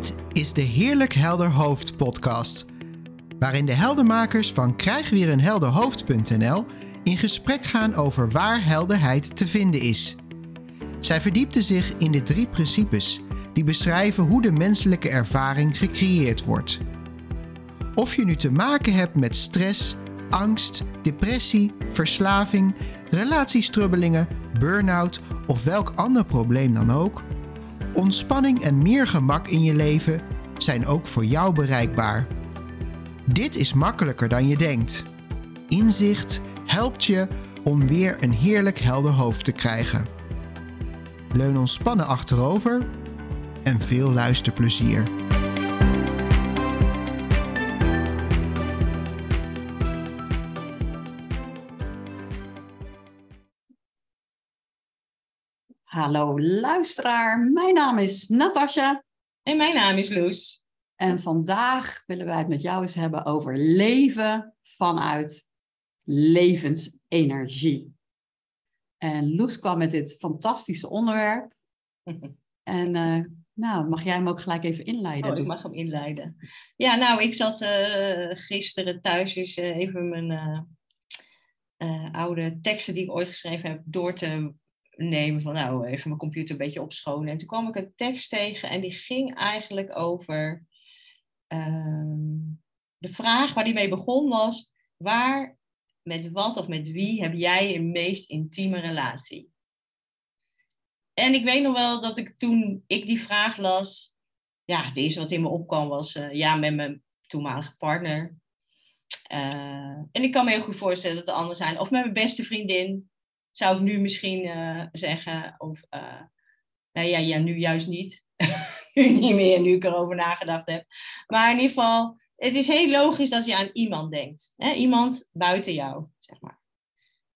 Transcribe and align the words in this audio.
Dit 0.00 0.14
is 0.32 0.52
de 0.52 0.60
Heerlijk 0.60 1.12
Helder 1.14 1.50
Hoofd 1.50 1.96
podcast, 1.96 2.66
waarin 3.38 3.66
de 3.66 3.72
heldermakers 3.72 4.52
van 4.52 4.76
krijgweerenhelderhoofd.nl 4.76 6.66
in 7.04 7.18
gesprek 7.18 7.64
gaan 7.64 7.94
over 7.94 8.30
waar 8.30 8.64
helderheid 8.64 9.36
te 9.36 9.46
vinden 9.46 9.80
is. 9.80 10.16
Zij 11.00 11.20
verdiepten 11.20 11.62
zich 11.62 11.92
in 11.98 12.12
de 12.12 12.22
drie 12.22 12.46
principes 12.46 13.20
die 13.52 13.64
beschrijven 13.64 14.24
hoe 14.24 14.42
de 14.42 14.52
menselijke 14.52 15.08
ervaring 15.08 15.78
gecreëerd 15.78 16.44
wordt. 16.44 16.80
Of 17.94 18.16
je 18.16 18.24
nu 18.24 18.36
te 18.36 18.52
maken 18.52 18.94
hebt 18.94 19.14
met 19.14 19.36
stress, 19.36 19.96
angst, 20.30 20.84
depressie, 21.02 21.72
verslaving, 21.92 22.74
relatiestrubbelingen, 23.10 24.28
burn-out 24.58 25.20
of 25.46 25.64
welk 25.64 25.92
ander 25.94 26.24
probleem 26.24 26.74
dan 26.74 26.92
ook, 26.92 27.22
ontspanning 27.92 28.62
en 28.62 28.82
meer 28.82 29.06
gemak 29.06 29.48
in 29.48 29.62
je 29.62 29.74
leven 29.74 30.20
zijn 30.58 30.86
ook 30.86 31.06
voor 31.06 31.24
jou 31.24 31.54
bereikbaar. 31.54 32.26
Dit 33.24 33.56
is 33.56 33.72
makkelijker 33.72 34.28
dan 34.28 34.48
je 34.48 34.56
denkt. 34.56 35.04
Inzicht 35.68 36.40
helpt 36.66 37.04
je 37.04 37.28
om 37.62 37.86
weer 37.86 38.16
een 38.20 38.32
heerlijk 38.32 38.78
helder 38.78 39.12
hoofd 39.12 39.44
te 39.44 39.52
krijgen. 39.52 40.06
Leun 41.32 41.58
ontspannen 41.58 42.06
achterover 42.06 42.86
en 43.62 43.80
veel 43.80 44.12
luisterplezier. 44.12 45.04
Hallo 56.12 56.40
luisteraar, 56.40 57.40
mijn 57.40 57.74
naam 57.74 57.98
is 57.98 58.28
Natasja. 58.28 59.04
En 59.42 59.56
mijn 59.56 59.74
naam 59.74 59.98
is 59.98 60.14
Loes. 60.14 60.64
En 60.96 61.20
vandaag 61.20 62.02
willen 62.06 62.26
wij 62.26 62.38
het 62.38 62.48
met 62.48 62.60
jou 62.60 62.82
eens 62.82 62.94
hebben 62.94 63.24
over 63.24 63.56
leven 63.56 64.54
vanuit 64.62 65.52
levensenergie. 66.04 67.94
En 68.98 69.34
Loes 69.34 69.58
kwam 69.58 69.78
met 69.78 69.90
dit 69.90 70.16
fantastische 70.18 70.88
onderwerp. 70.88 71.54
en 72.62 72.94
uh, 72.94 73.24
nou, 73.52 73.88
mag 73.88 74.04
jij 74.04 74.14
hem 74.14 74.28
ook 74.28 74.40
gelijk 74.40 74.64
even 74.64 74.84
inleiden? 74.84 75.30
Oh, 75.30 75.38
ik 75.38 75.46
mag 75.46 75.62
hem 75.62 75.72
inleiden. 75.72 76.36
Ja, 76.76 76.96
nou, 76.96 77.22
ik 77.22 77.34
zat 77.34 77.62
uh, 77.62 78.28
gisteren 78.30 79.02
thuis 79.02 79.36
eens 79.36 79.58
uh, 79.58 79.76
even 79.76 80.08
mijn 80.08 80.68
oude 82.12 82.58
teksten 82.60 82.94
die 82.94 83.02
ik 83.02 83.12
ooit 83.12 83.28
geschreven 83.28 83.70
heb 83.70 83.82
door 83.84 84.14
te 84.14 84.58
nemen 85.00 85.42
van 85.42 85.54
nou 85.54 85.86
even 85.86 86.08
mijn 86.08 86.20
computer 86.20 86.50
een 86.50 86.66
beetje 86.66 86.82
opschonen. 86.82 87.28
En 87.28 87.36
toen 87.36 87.48
kwam 87.48 87.68
ik 87.68 87.76
een 87.76 87.92
tekst 87.96 88.30
tegen 88.30 88.70
en 88.70 88.80
die 88.80 88.92
ging 88.92 89.34
eigenlijk 89.34 89.98
over 89.98 90.64
ehm, 91.46 92.38
de 92.98 93.08
vraag 93.08 93.54
waar 93.54 93.64
die 93.64 93.74
mee 93.74 93.88
begon 93.88 94.28
was 94.28 94.72
waar, 94.96 95.58
met 96.02 96.30
wat 96.30 96.56
of 96.56 96.68
met 96.68 96.90
wie 96.90 97.22
heb 97.22 97.34
jij 97.34 97.74
een 97.74 97.90
meest 97.90 98.30
intieme 98.30 98.80
relatie? 98.80 99.50
En 101.14 101.34
ik 101.34 101.44
weet 101.44 101.62
nog 101.62 101.76
wel 101.76 102.00
dat 102.00 102.18
ik 102.18 102.34
toen 102.38 102.84
ik 102.86 103.06
die 103.06 103.20
vraag 103.20 103.56
las, 103.56 104.14
ja, 104.64 104.94
eerste 104.94 105.20
wat 105.20 105.30
in 105.30 105.40
me 105.40 105.48
opkwam 105.48 105.88
was 105.88 106.16
uh, 106.16 106.32
ja, 106.32 106.56
met 106.56 106.74
mijn 106.74 107.02
toenmalige 107.26 107.76
partner. 107.76 108.38
Uh, 109.32 109.38
en 110.12 110.22
ik 110.22 110.32
kan 110.32 110.44
me 110.44 110.50
heel 110.50 110.62
goed 110.62 110.76
voorstellen 110.76 111.16
dat 111.16 111.28
er 111.28 111.34
anderen 111.34 111.56
zijn. 111.56 111.78
Of 111.78 111.90
met 111.90 112.00
mijn 112.00 112.12
beste 112.12 112.44
vriendin 112.44 113.10
zou 113.52 113.76
ik 113.76 113.82
nu 113.82 114.00
misschien 114.00 114.44
uh, 114.44 114.86
zeggen, 114.92 115.54
of 115.58 115.80
uh, 115.90 116.22
nou 116.92 117.08
ja, 117.08 117.18
ja, 117.18 117.38
nu 117.38 117.56
juist 117.56 117.86
niet. 117.86 118.24
nu 118.94 119.08
niet 119.08 119.34
meer, 119.34 119.60
nu 119.60 119.74
ik 119.74 119.84
erover 119.84 120.16
nagedacht 120.16 120.70
heb. 120.70 120.84
Maar 121.26 121.50
in 121.50 121.56
ieder 121.56 121.68
geval, 121.68 122.20
het 122.36 122.54
is 122.54 122.68
heel 122.68 122.90
logisch 122.90 123.30
dat 123.30 123.46
je 123.46 123.56
aan 123.56 123.70
iemand 123.72 124.12
denkt. 124.12 124.52
Hè? 124.56 124.72
Iemand 124.72 125.28
buiten 125.32 125.72
jou, 125.72 126.06
zeg 126.18 126.40
maar. 126.40 126.59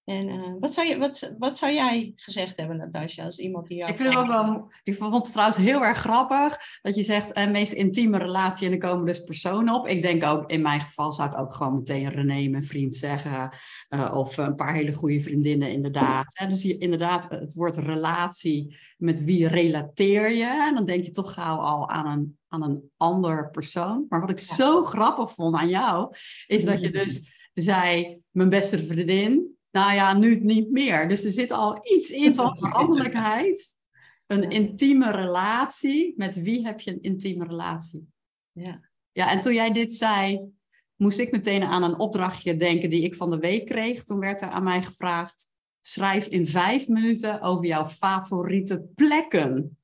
En 0.05 0.29
uh, 0.29 0.55
wat, 0.61 0.75
zou 0.75 0.89
je, 0.89 0.99
wat, 0.99 1.35
wat 1.39 1.59
zou 1.59 1.73
jij 1.73 2.13
gezegd 2.17 2.57
hebben, 2.57 2.77
Natasja, 2.77 3.25
als 3.25 3.39
iemand 3.39 3.67
die 3.67 3.77
jou... 3.77 3.91
Ik, 3.91 3.97
vind 3.97 4.09
het 4.09 4.23
ook 4.23 4.27
wel, 4.27 4.73
ik 4.83 4.95
vond 4.95 5.15
het 5.15 5.33
trouwens 5.33 5.59
heel 5.59 5.85
erg 5.85 5.99
grappig 5.99 6.59
dat 6.83 6.95
je 6.95 7.03
zegt 7.03 7.39
uh, 7.39 7.51
meest 7.51 7.73
intieme 7.73 8.19
relatie 8.19 8.67
en 8.67 8.73
er 8.73 8.79
komen 8.79 9.07
dus 9.07 9.25
personen 9.25 9.75
op. 9.75 9.87
Ik 9.87 10.03
denk 10.03 10.25
ook, 10.25 10.51
in 10.51 10.63
mijn 10.63 10.81
geval 10.81 11.13
zou 11.13 11.29
ik 11.31 11.39
ook 11.39 11.55
gewoon 11.55 11.75
meteen 11.75 12.09
René, 12.09 12.49
mijn 12.49 12.65
vriend, 12.65 12.95
zeggen. 12.95 13.51
Uh, 13.89 14.15
of 14.15 14.37
een 14.37 14.55
paar 14.55 14.75
hele 14.75 14.93
goede 14.93 15.21
vriendinnen, 15.21 15.71
inderdaad. 15.71 16.45
Dus 16.49 16.65
inderdaad, 16.65 17.31
het 17.31 17.55
woord 17.55 17.77
relatie, 17.77 18.77
met 18.97 19.25
wie 19.25 19.49
relateer 19.49 20.31
je? 20.31 20.67
En 20.69 20.75
dan 20.75 20.85
denk 20.85 21.05
je 21.05 21.11
toch 21.11 21.33
gauw 21.33 21.57
al 21.57 21.89
aan 21.89 22.07
een, 22.07 22.39
aan 22.49 22.63
een 22.63 22.91
ander 22.97 23.51
persoon. 23.51 24.07
Maar 24.09 24.21
wat 24.21 24.31
ik 24.31 24.39
ja. 24.39 24.55
zo 24.55 24.83
grappig 24.83 25.33
vond 25.33 25.57
aan 25.57 25.69
jou, 25.69 26.17
is 26.47 26.65
dat 26.65 26.81
je 26.81 26.91
dus 26.91 27.33
zei, 27.55 28.19
mijn 28.31 28.49
beste 28.49 28.87
vriendin... 28.87 29.53
Nou 29.75 29.95
ja, 29.95 30.13
nu 30.17 30.41
niet 30.41 30.71
meer. 30.71 31.09
Dus 31.09 31.25
er 31.25 31.31
zit 31.31 31.51
al 31.51 31.81
iets 31.83 32.11
in 32.11 32.35
van 32.35 32.57
veranderlijkheid. 32.59 33.77
Een 34.27 34.51
intieme 34.51 35.11
relatie. 35.11 36.15
Met 36.17 36.43
wie 36.43 36.67
heb 36.67 36.81
je 36.81 36.91
een 36.91 37.03
intieme 37.03 37.45
relatie? 37.45 38.09
Ja. 38.53 38.89
Ja, 39.13 39.31
en 39.31 39.41
toen 39.41 39.55
jij 39.55 39.73
dit 39.73 39.95
zei, 39.95 40.41
moest 40.97 41.19
ik 41.19 41.31
meteen 41.31 41.65
aan 41.65 41.83
een 41.83 41.99
opdrachtje 41.99 42.57
denken 42.57 42.91
die 42.91 43.03
ik 43.03 43.15
van 43.15 43.31
de 43.31 43.39
week 43.39 43.67
kreeg. 43.67 44.03
Toen 44.03 44.19
werd 44.19 44.41
er 44.41 44.49
aan 44.49 44.65
mij 44.65 44.83
gevraagd: 44.83 45.49
schrijf 45.81 46.27
in 46.27 46.47
vijf 46.47 46.89
minuten 46.89 47.41
over 47.41 47.65
jouw 47.65 47.87
favoriete 47.87 48.85
plekken. 48.95 49.79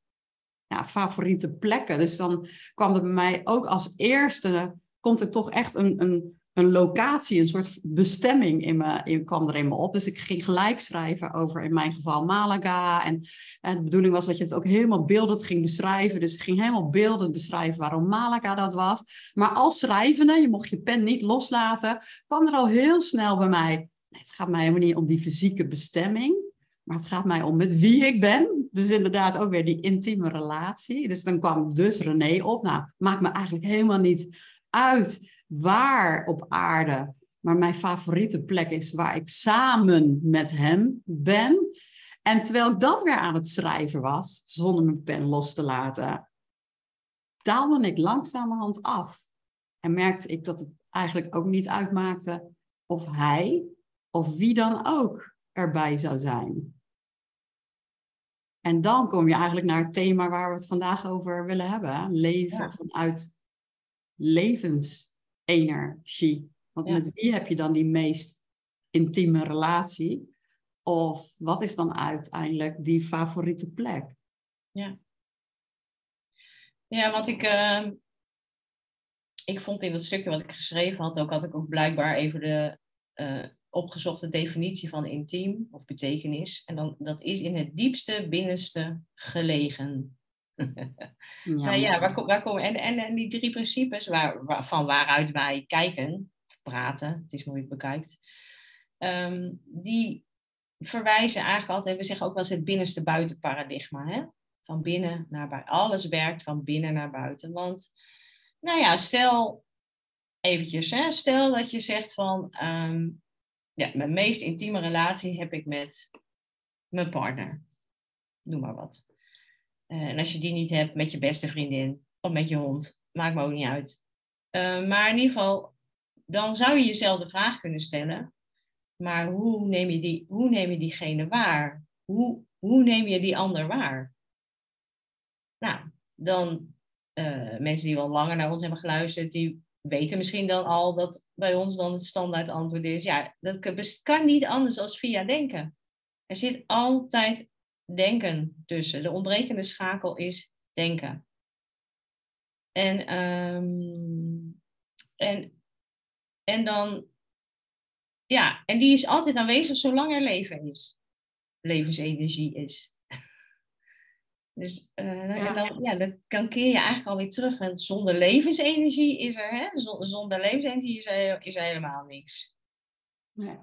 Ja, 0.66 0.84
favoriete 0.84 1.52
plekken. 1.52 1.98
Dus 1.98 2.16
dan 2.16 2.46
kwam 2.74 2.94
er 2.94 3.02
bij 3.02 3.10
mij 3.10 3.40
ook 3.44 3.66
als 3.66 3.92
eerste, 3.96 4.74
komt 5.00 5.20
er 5.20 5.30
toch 5.30 5.50
echt 5.50 5.74
een, 5.74 6.02
een 6.02 6.39
een 6.60 6.70
locatie, 6.70 7.40
een 7.40 7.48
soort 7.48 7.78
bestemming 7.82 8.64
in 8.64 8.76
me, 8.76 9.00
in, 9.04 9.24
kwam 9.24 9.48
er 9.48 9.56
in 9.56 9.68
me 9.68 9.74
op. 9.74 9.92
Dus 9.92 10.06
ik 10.06 10.18
ging 10.18 10.44
gelijk 10.44 10.80
schrijven 10.80 11.32
over, 11.32 11.62
in 11.62 11.74
mijn 11.74 11.92
geval, 11.92 12.24
Malaga. 12.24 13.04
En, 13.04 13.20
en 13.60 13.76
de 13.76 13.82
bedoeling 13.82 14.14
was 14.14 14.26
dat 14.26 14.36
je 14.36 14.44
het 14.44 14.54
ook 14.54 14.64
helemaal 14.64 15.04
beeldend 15.04 15.44
ging 15.44 15.62
beschrijven. 15.62 16.20
Dus 16.20 16.34
ik 16.34 16.42
ging 16.42 16.58
helemaal 16.58 16.90
beeldend 16.90 17.32
beschrijven 17.32 17.80
waarom 17.80 18.08
Malaga 18.08 18.54
dat 18.54 18.74
was. 18.74 19.02
Maar 19.34 19.50
als 19.50 19.78
schrijvende, 19.78 20.32
je 20.32 20.48
mocht 20.48 20.68
je 20.68 20.80
pen 20.80 21.04
niet 21.04 21.22
loslaten, 21.22 22.02
kwam 22.26 22.46
er 22.46 22.54
al 22.54 22.68
heel 22.68 23.02
snel 23.02 23.36
bij 23.36 23.48
mij... 23.48 23.88
Het 24.10 24.30
gaat 24.30 24.48
mij 24.48 24.60
helemaal 24.60 24.86
niet 24.86 24.94
om 24.94 25.06
die 25.06 25.22
fysieke 25.22 25.66
bestemming, 25.66 26.36
maar 26.82 26.96
het 26.96 27.06
gaat 27.06 27.24
mij 27.24 27.42
om 27.42 27.56
met 27.56 27.78
wie 27.78 28.06
ik 28.06 28.20
ben. 28.20 28.68
Dus 28.70 28.90
inderdaad 28.90 29.38
ook 29.38 29.50
weer 29.50 29.64
die 29.64 29.80
intieme 29.80 30.28
relatie. 30.28 31.08
Dus 31.08 31.22
dan 31.22 31.40
kwam 31.40 31.74
dus 31.74 31.98
René 31.98 32.42
op. 32.44 32.62
Nou, 32.62 32.82
maakt 32.96 33.20
me 33.20 33.28
eigenlijk 33.28 33.64
helemaal 33.64 33.98
niet 33.98 34.36
uit 34.70 35.39
waar 35.50 36.26
op 36.26 36.46
aarde. 36.48 37.14
Maar 37.40 37.56
mijn 37.56 37.74
favoriete 37.74 38.42
plek 38.42 38.70
is 38.70 38.92
waar 38.92 39.16
ik 39.16 39.28
samen 39.28 40.18
met 40.22 40.50
hem 40.50 41.02
ben. 41.04 41.70
En 42.22 42.44
terwijl 42.44 42.70
ik 42.70 42.80
dat 42.80 43.02
weer 43.02 43.16
aan 43.16 43.34
het 43.34 43.48
schrijven 43.48 44.00
was, 44.00 44.42
zonder 44.44 44.84
mijn 44.84 45.02
pen 45.02 45.24
los 45.24 45.54
te 45.54 45.62
laten, 45.62 46.30
daalde 47.42 47.86
ik 47.86 47.98
langzamerhand 47.98 48.82
af. 48.82 49.22
En 49.80 49.94
merkte 49.94 50.28
ik 50.28 50.44
dat 50.44 50.58
het 50.58 50.68
eigenlijk 50.90 51.36
ook 51.36 51.46
niet 51.46 51.68
uitmaakte 51.68 52.50
of 52.86 53.16
hij 53.16 53.64
of 54.10 54.36
wie 54.36 54.54
dan 54.54 54.86
ook 54.86 55.34
erbij 55.52 55.96
zou 55.96 56.18
zijn. 56.18 56.74
En 58.60 58.80
dan 58.80 59.08
kom 59.08 59.28
je 59.28 59.34
eigenlijk 59.34 59.66
naar 59.66 59.84
het 59.84 59.92
thema 59.92 60.28
waar 60.28 60.48
we 60.48 60.54
het 60.54 60.66
vandaag 60.66 61.06
over 61.06 61.44
willen 61.44 61.68
hebben. 61.68 62.12
Leven 62.12 62.58
ja. 62.58 62.70
vanuit 62.70 63.32
levens 64.14 65.09
energie. 65.50 66.50
Want 66.72 66.86
ja. 66.86 66.92
met 66.92 67.10
wie 67.12 67.32
heb 67.32 67.46
je 67.46 67.56
dan 67.56 67.72
die 67.72 67.84
meest 67.84 68.40
intieme 68.90 69.44
relatie? 69.44 70.34
Of 70.82 71.34
wat 71.38 71.62
is 71.62 71.74
dan 71.74 71.94
uiteindelijk 71.94 72.84
die 72.84 73.04
favoriete 73.04 73.70
plek? 73.70 74.14
Ja, 74.70 74.98
ja 76.86 77.10
want 77.10 77.28
ik, 77.28 77.42
uh, 77.42 77.90
ik 79.44 79.60
vond 79.60 79.82
in 79.82 79.92
dat 79.92 80.04
stukje 80.04 80.30
wat 80.30 80.42
ik 80.42 80.52
geschreven 80.52 81.04
had, 81.04 81.18
ook 81.18 81.30
had 81.30 81.44
ik 81.44 81.54
ook 81.54 81.68
blijkbaar 81.68 82.16
even 82.16 82.40
de 82.40 82.78
uh, 83.14 83.44
opgezochte 83.68 84.28
definitie 84.28 84.88
van 84.88 85.06
intiem 85.06 85.68
of 85.70 85.84
betekenis. 85.84 86.62
En 86.64 86.76
dan, 86.76 86.96
dat 86.98 87.22
is 87.22 87.40
in 87.40 87.56
het 87.56 87.76
diepste, 87.76 88.26
binnenste 88.28 89.00
gelegen. 89.14 90.19
Nou 91.44 91.76
ja, 91.76 92.00
waar, 92.00 92.24
waar 92.24 92.42
komen, 92.42 92.62
en, 92.62 92.74
en, 92.74 92.98
en 92.98 93.14
die 93.14 93.28
drie 93.28 93.50
principes 93.50 94.06
waar, 94.06 94.44
waar, 94.44 94.66
van 94.66 94.86
waaruit 94.86 95.30
wij 95.30 95.64
kijken, 95.66 96.32
praten, 96.62 97.20
het 97.22 97.32
is 97.32 97.44
moeilijk 97.44 97.68
bekijkt, 97.68 98.18
um, 98.98 99.60
die 99.64 100.24
verwijzen 100.78 101.42
eigenlijk 101.42 101.72
altijd, 101.72 101.96
we 101.96 102.02
zeggen 102.02 102.26
ook 102.26 102.34
wel 102.34 102.42
eens 102.42 102.52
het 102.52 102.64
binnenste 102.64 103.02
buitenparadigma. 103.02 104.06
Hè? 104.06 104.24
Van 104.64 104.82
binnen 104.82 105.26
naar 105.28 105.48
buiten. 105.48 105.72
Alles 105.72 106.08
werkt 106.08 106.42
van 106.42 106.64
binnen 106.64 106.94
naar 106.94 107.10
buiten. 107.10 107.52
Want, 107.52 107.92
nou 108.60 108.78
ja, 108.78 108.96
stel 108.96 109.64
eventjes, 110.40 110.90
hè, 110.90 111.10
stel 111.10 111.52
dat 111.52 111.70
je 111.70 111.80
zegt 111.80 112.14
van, 112.14 112.54
um, 112.62 113.22
ja, 113.74 113.90
mijn 113.94 114.12
meest 114.12 114.40
intieme 114.40 114.80
relatie 114.80 115.38
heb 115.38 115.52
ik 115.52 115.66
met 115.66 116.10
mijn 116.88 117.10
partner. 117.10 117.62
Noem 118.42 118.60
maar 118.60 118.74
wat. 118.74 119.06
Uh, 119.92 120.02
en 120.02 120.18
als 120.18 120.32
je 120.32 120.38
die 120.38 120.52
niet 120.52 120.70
hebt 120.70 120.94
met 120.94 121.10
je 121.10 121.18
beste 121.18 121.48
vriendin, 121.48 122.04
Of 122.20 122.32
met 122.32 122.48
je 122.48 122.56
hond. 122.56 123.00
Maakt 123.12 123.34
me 123.34 123.42
ook 123.42 123.52
niet 123.52 123.66
uit. 123.66 124.02
Eh, 124.50 124.86
maar 124.86 125.10
in 125.10 125.16
ieder 125.16 125.32
geval, 125.32 125.74
dan 126.26 126.54
zou 126.54 126.78
je 126.78 126.84
jezelf 126.84 127.20
de 127.20 127.28
vraag 127.28 127.60
kunnen 127.60 127.80
stellen. 127.80 128.34
Maar 129.02 129.26
hoe 129.26 129.66
neem 129.66 129.90
je, 129.90 130.00
die, 130.00 130.24
hoe 130.28 130.48
neem 130.48 130.70
je 130.70 130.78
diegene 130.78 131.28
waar? 131.28 131.84
Hoe, 132.04 132.42
hoe 132.58 132.82
neem 132.82 133.06
je 133.06 133.20
die 133.20 133.36
ander 133.36 133.66
waar? 133.66 134.14
Nou, 135.58 135.90
dan 136.14 136.74
uh, 137.18 137.58
mensen 137.58 137.86
die 137.86 137.96
wel 137.96 138.08
langer 138.08 138.36
naar 138.36 138.50
ons 138.50 138.60
hebben 138.60 138.80
geluisterd, 138.80 139.32
die 139.32 139.62
weten 139.80 140.18
misschien 140.18 140.46
dan 140.46 140.64
al 140.64 140.94
dat 140.94 141.24
bij 141.34 141.54
ons 141.54 141.76
dan 141.76 141.92
het 141.92 142.04
standaard 142.04 142.48
antwoord 142.48 142.84
is. 142.84 143.04
Ja, 143.04 143.36
dat 143.40 144.02
kan 144.02 144.26
niet 144.26 144.44
anders 144.44 144.74
dan 144.74 144.88
via 144.88 145.24
denken. 145.24 145.76
Er 146.26 146.36
zit 146.36 146.64
altijd 146.66 147.48
denken 147.96 148.62
tussen. 148.66 149.02
De 149.02 149.10
ontbrekende 149.10 149.62
schakel 149.62 150.16
is 150.16 150.54
denken. 150.72 151.26
En, 152.72 153.14
um, 153.16 154.60
en, 155.16 155.62
en 156.44 156.64
dan, 156.64 157.06
ja, 158.26 158.62
en 158.66 158.78
die 158.78 158.92
is 158.92 159.06
altijd 159.06 159.36
aanwezig 159.36 159.76
zolang 159.76 160.12
er 160.12 160.20
leven 160.20 160.62
is. 160.62 160.98
Levensenergie 161.60 162.54
is. 162.54 162.94
Dus 164.52 164.90
uh, 164.94 165.36
ja. 165.36 165.54
Dan, 165.54 165.82
ja, 165.82 166.18
dan, 166.28 166.48
keer 166.48 166.66
je 166.66 166.76
eigenlijk 166.76 167.06
alweer 167.06 167.30
terug. 167.30 167.58
Want 167.58 167.80
zonder 167.80 168.14
levensenergie 168.14 169.18
is 169.18 169.36
er, 169.36 169.50
hè? 169.50 169.78
zonder 170.04 170.40
levensenergie 170.40 170.96
is 170.96 171.06
er, 171.06 171.46
is 171.46 171.56
er 171.56 171.62
helemaal 171.62 172.04
niks. 172.04 172.54
Nee. 173.32 173.58